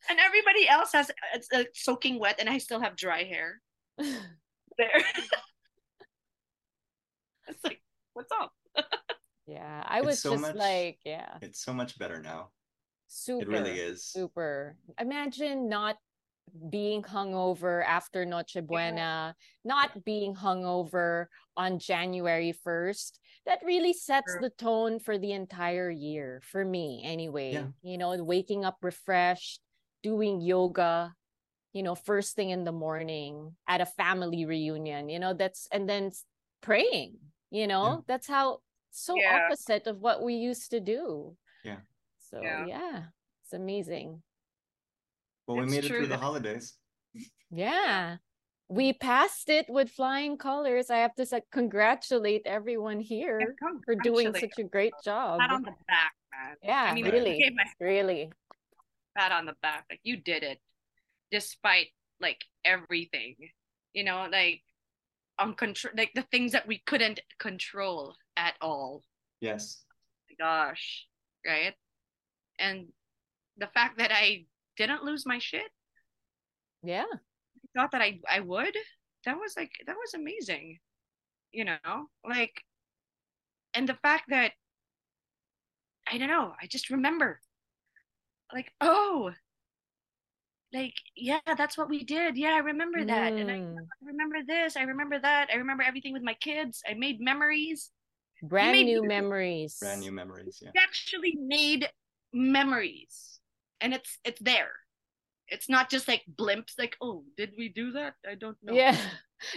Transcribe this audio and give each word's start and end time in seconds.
And 0.10 0.18
everybody 0.20 0.68
else 0.68 0.91
has 0.93 1.12
it's 1.36 1.47
uh, 1.54 1.64
soaking 1.76 2.18
wet, 2.20 2.38
and 2.39 2.49
I 2.49 2.58
still 2.58 2.80
have 2.80 2.95
dry 2.95 3.24
hair 3.24 3.62
there. 3.99 5.04
it's 7.47 7.64
like, 7.64 7.82
what's 8.14 8.32
up? 8.32 8.52
yeah, 9.45 9.84
I 9.86 10.02
was 10.02 10.20
so 10.20 10.32
just 10.32 10.41
much- 10.41 10.56
like, 10.56 10.97
yeah, 11.06 11.38
It's 11.43 11.64
so 11.64 11.72
much 11.74 11.99
better 11.99 12.20
now. 12.22 12.49
Super. 13.12 13.43
It 13.43 13.47
really 13.49 13.80
is. 13.80 14.05
Super. 14.05 14.78
Imagine 14.99 15.68
not 15.68 15.97
being 16.70 17.01
hungover 17.01 17.84
after 17.86 18.26
Noche 18.26 18.57
Buena, 18.66 19.36
not 19.64 20.03
being 20.03 20.36
hungover 20.36 21.28
on 21.55 21.80
January 21.80 22.53
1st. 22.66 23.20
That 23.45 23.59
really 23.64 23.93
sets 23.93 24.36
the 24.41 24.49
tone 24.49 24.99
for 24.99 25.18
the 25.18 25.32
entire 25.32 25.89
year, 25.89 26.41
for 26.43 26.66
me 26.66 27.03
anyway. 27.05 27.53
Yeah. 27.53 27.68
You 27.84 27.97
know, 27.97 28.22
waking 28.24 28.66
up 28.66 28.78
refreshed, 28.82 29.62
doing 30.03 30.41
yoga, 30.41 31.14
you 31.74 31.84
know, 31.84 31.95
first 31.95 32.36
thing 32.36 32.49
in 32.49 32.66
the 32.66 32.74
morning 32.74 33.55
at 33.68 33.80
a 33.80 33.86
family 33.86 34.45
reunion, 34.45 35.07
you 35.07 35.20
know, 35.20 35.34
that's, 35.34 35.68
and 35.72 35.88
then 35.88 36.12
praying, 36.62 37.16
you 37.49 37.68
know, 37.68 38.03
that's 38.07 38.28
how 38.28 38.59
so 38.89 39.16
Yeah. 39.16 39.45
opposite 39.45 39.88
of 39.88 39.99
what 39.99 40.22
we 40.22 40.34
used 40.36 40.72
to 40.72 40.82
do. 40.82 41.38
Yeah. 41.64 41.80
So, 42.32 42.41
Yeah. 42.41 42.65
yeah, 42.65 43.03
it's 43.43 43.53
amazing. 43.53 44.23
Well, 45.47 45.57
we 45.57 45.63
It's 45.63 45.71
made 45.71 45.86
it 45.86 45.88
true 45.89 45.97
through 45.99 46.07
the 46.07 46.17
holidays. 46.17 46.77
Yeah. 47.49 48.17
We 48.69 48.93
passed 48.93 49.49
it 49.49 49.65
with 49.67 49.89
flying 49.91 50.38
colors. 50.38 50.89
I 50.89 50.97
have 50.99 51.13
to 51.15 51.25
say, 51.25 51.41
congratulate 51.51 52.43
everyone 52.45 53.01
here 53.01 53.55
for 53.84 53.95
doing 53.95 54.34
such 54.34 54.57
a 54.59 54.63
great 54.63 54.93
job. 55.03 55.39
pat 55.41 55.51
on 55.51 55.63
the 55.63 55.75
back, 55.89 56.13
man. 56.32 56.55
Yeah, 56.63 56.84
I 56.84 56.93
mean, 56.93 57.03
really. 57.09 57.49
My 57.53 57.65
Really. 57.86 58.32
pat 59.17 59.34
on 59.34 59.45
the 59.45 59.55
back. 59.61 59.86
Like 59.89 59.99
you 60.03 60.15
did 60.15 60.43
it, 60.43 60.59
despite 61.32 61.88
like 62.21 62.45
everything. 62.63 63.36
You 63.93 64.05
know, 64.05 64.29
like 64.32 64.61
uncontrol, 65.38 65.97
like 65.97 66.13
the 66.15 66.21
things 66.32 66.53
that 66.53 66.65
we 66.65 66.77
couldn't 66.86 67.19
control 67.39 68.15
at 68.38 68.55
all. 68.61 69.03
Yes. 69.41 69.84
Gosh, 70.39 71.07
right? 71.45 71.75
And 72.62 72.88
the 73.57 73.68
fact 73.68 73.97
that 73.97 74.12
I 74.14 74.45
didn't 74.78 75.03
lose 75.03 75.26
my 75.26 75.39
shit, 75.39 75.72
Yeah. 76.84 77.05
I 77.14 77.80
thought 77.80 77.91
that 77.91 78.01
I 78.01 78.20
I 78.30 78.39
would. 78.39 78.76
That 79.26 79.38
was 79.38 79.55
like 79.57 79.72
that 79.86 79.95
was 79.97 80.14
amazing. 80.14 80.80
You 81.51 81.66
know, 81.66 82.07
like, 82.24 82.64
and 83.74 83.88
the 83.88 83.95
fact 83.95 84.26
that 84.30 84.53
I 86.07 86.18
don't 86.18 86.30
know. 86.30 86.53
I 86.62 86.68
just 86.68 86.89
remember, 86.89 87.39
like, 88.53 88.72
oh, 88.82 89.32
like 90.74 90.93
yeah, 91.16 91.39
that's 91.57 91.78
what 91.78 91.89
we 91.89 92.03
did. 92.03 92.38
Yeah, 92.38 92.53
I 92.55 92.59
remember 92.59 93.03
that, 93.05 93.34
and 93.38 93.51
I 93.51 93.55
Mm. 93.57 93.88
remember 94.01 94.38
this. 94.45 94.76
I 94.78 94.84
remember 94.84 95.20
that. 95.20 95.49
I 95.51 95.57
remember 95.57 95.84
everything 95.84 96.14
with 96.14 96.24
my 96.24 96.34
kids. 96.36 96.82
I 96.88 96.93
made 96.93 97.20
memories. 97.20 97.91
Brand 98.41 98.72
made 98.72 98.86
new 98.86 99.01
me- 99.01 99.07
memories. 99.07 99.78
Brand 99.80 100.01
new 100.01 100.12
memories. 100.12 100.59
Yeah. 100.62 100.72
We 100.74 100.80
actually 100.82 101.38
made 101.39 101.89
memories, 102.34 103.39
and 103.79 103.93
it's 103.93 104.17
it's 104.23 104.39
there. 104.41 104.71
It's 105.47 105.67
not 105.67 105.89
just 105.89 106.07
like 106.07 106.23
blimps. 106.34 106.79
Like, 106.79 106.95
oh, 107.01 107.23
did 107.36 107.51
we 107.57 107.67
do 107.69 107.91
that? 107.93 108.13
I 108.29 108.36
don't 108.36 108.57
know. 108.63 108.73
Yeah. 108.73 108.97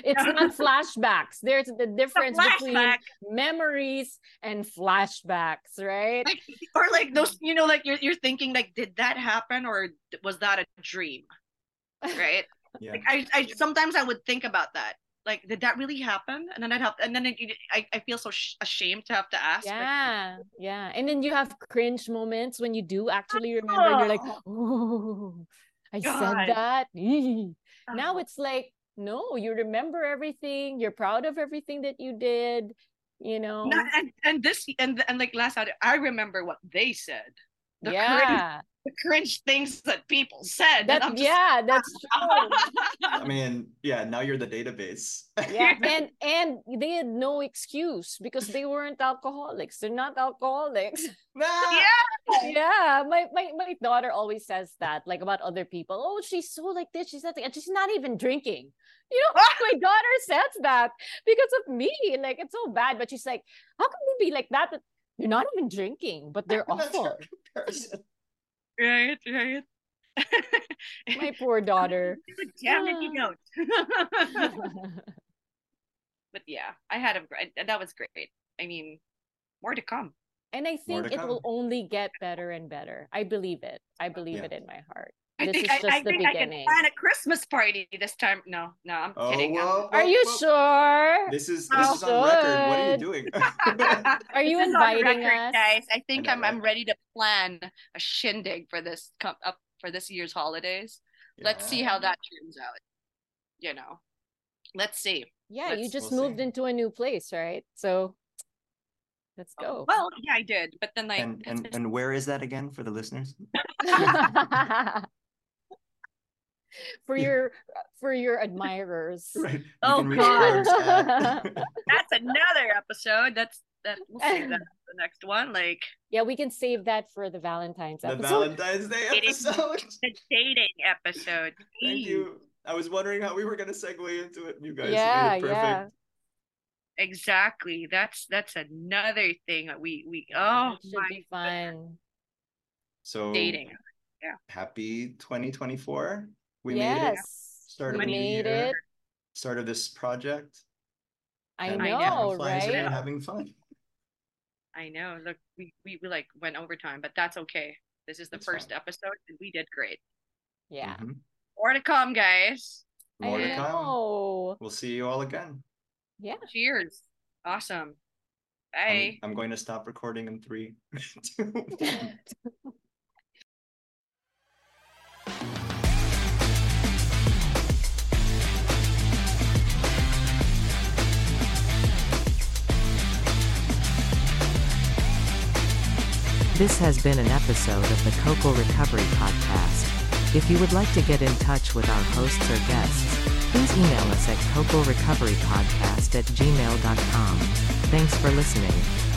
It's 0.02 0.24
not 0.24 0.56
flashbacks. 0.56 1.40
There's 1.42 1.66
the 1.66 1.86
difference 1.86 2.38
between 2.38 2.94
memories 3.28 4.18
and 4.42 4.64
flashbacks, 4.64 5.76
right? 5.78 6.24
like 6.24 6.40
or 6.74 6.86
like 6.90 7.12
those 7.12 7.36
you 7.42 7.52
know 7.52 7.66
like 7.66 7.82
you're 7.84 7.98
you're 8.00 8.14
thinking 8.16 8.54
like 8.54 8.72
did 8.74 8.96
that 8.96 9.18
happen 9.18 9.66
or 9.66 9.88
was 10.22 10.38
that 10.38 10.58
a 10.58 10.64
dream 10.80 11.24
right 12.02 12.46
Yeah. 12.80 12.92
like 12.92 13.02
I, 13.06 13.26
I 13.34 13.46
sometimes 13.54 13.94
i 13.94 14.02
would 14.02 14.24
think 14.24 14.44
about 14.44 14.72
that 14.72 14.94
like 15.26 15.42
did 15.48 15.60
that 15.60 15.76
really 15.78 16.00
happen 16.00 16.48
and 16.54 16.62
then 16.62 16.72
i'd 16.72 16.80
have 16.80 16.94
and 17.02 17.14
then 17.14 17.26
it, 17.26 17.36
I, 17.72 17.86
I 17.92 18.00
feel 18.00 18.18
so 18.18 18.30
sh- 18.30 18.56
ashamed 18.60 19.06
to 19.06 19.14
have 19.14 19.28
to 19.30 19.42
ask 19.42 19.66
Yeah, 19.66 20.38
yeah. 20.58 20.92
And 20.94 21.08
then 21.08 21.22
you 21.22 21.32
have 21.32 21.58
cringe 21.58 22.08
moments 22.08 22.60
when 22.60 22.74
you 22.74 22.82
do 22.82 23.10
actually 23.10 23.54
remember 23.54 23.90
and 23.90 24.00
you're 24.00 24.08
like, 24.08 24.20
oh, 24.46 25.46
I 25.92 26.00
God. 26.00 26.18
said 26.18 26.54
that. 26.54 26.86
Eee." 26.94 27.54
Now 27.94 28.14
oh, 28.16 28.18
it's 28.18 28.38
like, 28.38 28.72
no, 28.96 29.36
you 29.36 29.52
remember 29.52 30.02
everything. 30.02 30.80
You're 30.80 30.90
proud 30.90 31.26
of 31.26 31.36
everything 31.36 31.82
that 31.82 32.00
you 32.00 32.16
did, 32.18 32.72
you 33.20 33.38
know? 33.40 33.70
and, 33.94 34.10
and 34.24 34.42
this 34.42 34.66
and 34.78 35.04
and 35.06 35.18
like 35.18 35.34
last 35.34 35.56
night 35.56 35.68
i 35.82 35.96
remember 35.96 36.44
what 36.44 36.58
they 36.72 36.92
said 36.92 37.30
the 37.82 37.90
cringe, 37.90 38.02
yeah. 38.02 38.60
The 38.84 38.92
cringe 39.00 39.42
things 39.44 39.80
that 39.82 40.06
people 40.08 40.44
said 40.44 40.90
and 40.90 41.02
just- 41.02 41.22
yeah, 41.22 41.62
that's 41.66 41.90
true. 42.00 42.48
I 43.02 43.24
mean, 43.24 43.68
yeah. 43.82 44.04
Now 44.04 44.20
you're 44.20 44.36
the 44.38 44.46
database. 44.46 45.24
yeah. 45.50 45.74
And 45.82 46.08
and 46.22 46.58
they 46.80 46.90
had 46.90 47.06
no 47.06 47.40
excuse 47.40 48.18
because 48.20 48.48
they 48.48 48.64
weren't 48.64 49.00
alcoholics. 49.00 49.78
They're 49.78 49.90
not 49.90 50.16
alcoholics. 50.18 51.02
Nah! 51.36 51.50
yeah 52.44 53.02
my, 53.08 53.26
my 53.34 53.50
my 53.56 53.74
daughter 53.82 54.10
always 54.10 54.46
says 54.46 54.70
that 54.78 55.02
like 55.04 55.20
about 55.20 55.40
other 55.40 55.64
people 55.64 55.98
oh 55.98 56.22
she's 56.22 56.48
so 56.52 56.62
like 56.66 56.86
this 56.94 57.08
she's 57.08 57.22
that 57.22 57.34
and 57.42 57.52
she's 57.52 57.66
not 57.68 57.90
even 57.90 58.16
drinking 58.16 58.70
you 59.10 59.20
know 59.20 59.42
my 59.66 59.74
daughter 59.78 60.14
says 60.26 60.52
that 60.62 60.90
because 61.26 61.48
of 61.58 61.74
me 61.74 61.90
like 62.22 62.36
it's 62.38 62.52
so 62.54 62.70
bad 62.70 62.98
but 62.98 63.10
she's 63.10 63.26
like 63.26 63.42
how 63.80 63.86
can 63.86 63.98
you 64.06 64.26
be 64.26 64.32
like 64.32 64.46
that 64.50 64.70
you're 65.18 65.28
not 65.28 65.46
even 65.56 65.68
drinking 65.68 66.30
but 66.32 66.46
they're 66.46 66.64
That's 66.68 66.86
awful 66.88 67.02
your 67.04 67.18
comparison. 67.52 68.00
Right 68.80 69.18
right 69.26 69.62
my 71.18 71.32
poor 71.38 71.60
daughter 71.60 72.16
damn 72.62 72.86
if 72.86 72.96
you 73.02 73.12
don't 73.14 73.38
but 76.32 76.42
yeah, 76.46 76.72
I 76.90 76.98
had 76.98 77.16
a 77.16 77.20
great. 77.20 77.52
That 77.66 77.78
was 77.78 77.92
great. 77.92 78.30
I 78.60 78.66
mean, 78.66 78.98
more 79.62 79.74
to 79.74 79.82
come. 79.82 80.14
and 80.52 80.66
i 80.68 80.76
think 80.76 81.06
to 81.08 81.14
it 81.14 81.26
will 81.26 81.40
only 81.44 81.82
get 81.90 82.10
better 82.20 82.50
and 82.50 82.68
better 82.70 83.08
i 83.12 83.24
believe 83.24 83.62
it 83.62 83.80
i 83.98 84.08
believe 84.08 84.36
Yeah. 84.38 84.44
it 84.46 84.52
in 84.52 84.66
my 84.66 84.80
heart 84.92 85.14
I 85.40 85.46
This 85.46 85.52
think 85.54 85.64
is 85.64 85.70
I, 85.70 85.80
just 85.80 85.94
I 85.94 85.98
the 86.00 86.10
think 86.10 86.26
I 86.26 86.32
can 86.32 86.48
plan 86.50 86.84
a 86.86 86.90
Christmas 86.92 87.44
party 87.44 87.88
this 87.98 88.14
time. 88.14 88.40
No, 88.46 88.70
no, 88.84 88.94
I'm 88.94 89.12
Oh, 89.16 89.30
kidding. 89.32 89.58
I'm- 89.58 89.66
are 89.66 90.02
whoa, 90.02 90.08
you 90.08 90.22
whoa. 90.26 90.36
sure 90.36 91.30
This 91.30 91.48
is 91.48 91.68
Oh, 91.72 91.78
this 91.82 91.96
is 91.96 92.02
on 92.04 92.24
record. 92.24 92.68
What 92.68 92.78
are 92.78 92.90
you 92.92 92.96
doing? 92.98 93.26
are 94.34 94.42
you 94.42 94.58
This 94.58 94.68
is 94.68 94.74
inviting 94.74 95.04
record, 95.04 95.32
us 95.48 95.52
guys? 95.52 95.86
I 95.92 96.02
think 96.06 96.26
know, 96.26 96.32
I'm 96.32 96.44
I'm 96.44 96.60
ready 96.60 96.84
to 96.84 96.94
plan 97.16 97.58
a 97.62 97.98
shindig 97.98 98.68
for 98.70 98.80
this 98.80 99.10
come 99.18 99.34
up 99.44 99.58
for 99.80 99.90
this 99.90 100.08
year's 100.08 100.32
holidays. 100.32 101.00
Let's 101.40 101.66
see 101.66 101.82
how 101.82 101.98
that 101.98 102.16
turns 102.30 102.56
out. 102.56 102.78
You 103.58 103.74
know, 103.74 103.98
let's 104.76 105.00
see. 105.00 105.24
yeah 105.50 105.72
you 105.72 105.82
Let's- 105.82 105.92
just 105.92 106.12
we'll 106.12 106.28
moved 106.28 106.38
see. 106.38 106.44
into 106.44 106.64
a 106.64 106.72
new 106.72 106.90
place 106.90 107.32
right 107.32 107.64
so 107.74 108.14
let's 109.36 109.52
go 109.60 109.66
oh, 109.80 109.84
Well, 109.88 110.08
yeah, 110.22 110.34
I 110.34 110.42
did, 110.42 110.76
but 110.80 110.90
then 110.94 111.08
like 111.08 111.20
and 111.20 111.42
and 111.46 111.64
just- 111.64 111.74
and 111.74 111.90
where 111.90 112.12
is 112.12 112.24
that 112.26 112.42
again 112.42 112.70
for 112.70 112.82
the 112.84 112.90
listeners? 112.92 113.34
for 117.06 117.16
your 117.16 117.52
for 118.00 118.12
your 118.12 118.40
admirers 118.42 119.30
Right. 119.36 119.54
You 119.60 119.64
Oh, 119.82 120.02
God. 120.02 120.14
Claire's 120.64 120.66
that's 121.86 122.12
another 122.12 122.70
episode. 122.76 123.34
That's 123.34 123.60
that. 123.84 123.98
We'll 124.08 124.20
save 124.20 124.48
that 124.48 124.60
for 124.60 124.92
the 124.92 124.96
next 124.98 125.24
one. 125.24 125.52
Like 125.52 125.82
yeah 126.10 126.22
we 126.22 126.36
can 126.36 126.50
save 126.50 126.84
that 126.86 127.10
for 127.12 127.28
the 127.30 127.38
valentine's 127.38 128.04
episode. 128.04 128.18
the 128.18 128.24
episode 128.26 128.56
Valentine's 128.58 128.88
Day 128.88 129.08
It 129.18 129.24
is- 129.24 129.46
episode. 129.46 129.84
the 130.02 130.14
dating 130.30 130.68
episode. 130.86 131.54
Thank 131.82 132.06
you. 132.06 132.40
I 132.66 132.74
was 132.74 132.88
wondering 132.88 133.20
how 133.20 133.34
we 133.36 133.44
were 133.44 133.56
gonna 133.56 133.72
segue 133.72 134.22
into 134.24 134.46
it. 134.46 134.56
You 134.62 134.72
guys 134.74 134.90
Yeah, 134.92 135.30
made 135.32 135.38
it 135.38 135.40
perfect. 135.42 135.56
yeah. 135.56 135.86
Exactly. 136.96 137.88
That's 137.90 138.26
that's 138.30 138.54
another 138.56 139.32
thing 139.46 139.66
that 139.66 139.80
we 139.80 140.04
we 140.08 140.26
oh 140.34 140.74
it 140.82 140.88
should 140.88 141.08
be 141.10 141.26
fun 141.28 141.98
So 143.02 143.32
dating. 143.34 143.70
Yeah. 144.22 144.36
happy 144.48 145.08
2024. 145.18 146.28
We 146.64 146.74
made 146.74 146.80
it. 146.96 147.14
yes 147.14 147.64
Start 147.68 147.94
we 147.94 148.00
the 148.00 148.06
made 148.06 148.46
year. 148.46 148.68
it 148.70 148.76
Start 149.34 149.58
of 149.58 149.66
this 149.66 149.88
project. 149.88 150.58
i 151.58 151.70
know 151.70 151.76
know. 151.76 151.98
time 151.98 152.36
flies 152.36 152.62
when 152.64 152.72
right 152.74 152.80
you're 152.82 152.90
having 152.90 153.20
fun. 153.20 153.52
I 154.76 154.88
know. 154.88 155.18
Look, 155.24 155.36
we, 155.56 155.72
we 155.84 156.00
we 156.02 156.08
like 156.08 156.26
went 156.40 156.56
overtime, 156.56 157.00
but 157.00 157.12
that's 157.14 157.36
okay. 157.36 157.76
This 158.08 158.18
is 158.18 158.28
the 158.28 158.36
It's 158.36 158.44
first 158.46 158.70
fine. 158.70 158.76
episode, 158.76 159.14
and 159.28 159.38
we 159.40 159.50
did 159.52 159.66
great. 159.70 159.98
yeah 160.70 160.96
Mhm. 160.96 161.16
More 161.58 161.72
to 161.72 161.80
come, 161.80 162.12
guys. 162.12 162.84
More 163.20 163.38
i 163.38 163.42
to 163.48 163.54
come. 163.54 163.72
know 163.72 164.56
We'll 164.60 164.70
see 164.70 164.94
you 164.96 165.06
all 165.08 165.22
again. 165.22 165.62
yeah 166.18 166.34
Cheers. 166.48 167.02
Awesome. 167.44 167.94
I'm, 168.74 168.88
Bye. 168.88 169.18
I'm 169.22 169.34
going 169.34 169.50
to 169.50 169.56
stop 169.56 169.86
recording 169.86 170.26
in 170.26 170.40
three, 170.42 170.74
two, 171.36 171.44
one. 171.52 172.18
This 186.56 186.78
has 186.78 187.02
been 187.02 187.18
an 187.18 187.26
episode 187.26 187.84
of 187.84 188.04
the 188.04 188.12
Cocol 188.22 188.56
Recovery 188.56 189.02
Podcast. 189.18 190.36
If 190.36 190.48
you 190.48 190.56
would 190.60 190.72
like 190.72 190.90
to 190.92 191.02
get 191.02 191.20
in 191.20 191.34
touch 191.38 191.74
with 191.74 191.88
our 191.88 192.02
hosts 192.14 192.48
or 192.48 192.56
guests, 192.68 193.28
please 193.50 193.76
email 193.76 194.04
us 194.12 194.28
at 194.28 194.36
cocolrecoverypodcast 194.54 196.14
at 196.14 196.24
gmail.com. 196.26 197.38
Thanks 197.90 198.16
for 198.18 198.30
listening. 198.30 199.13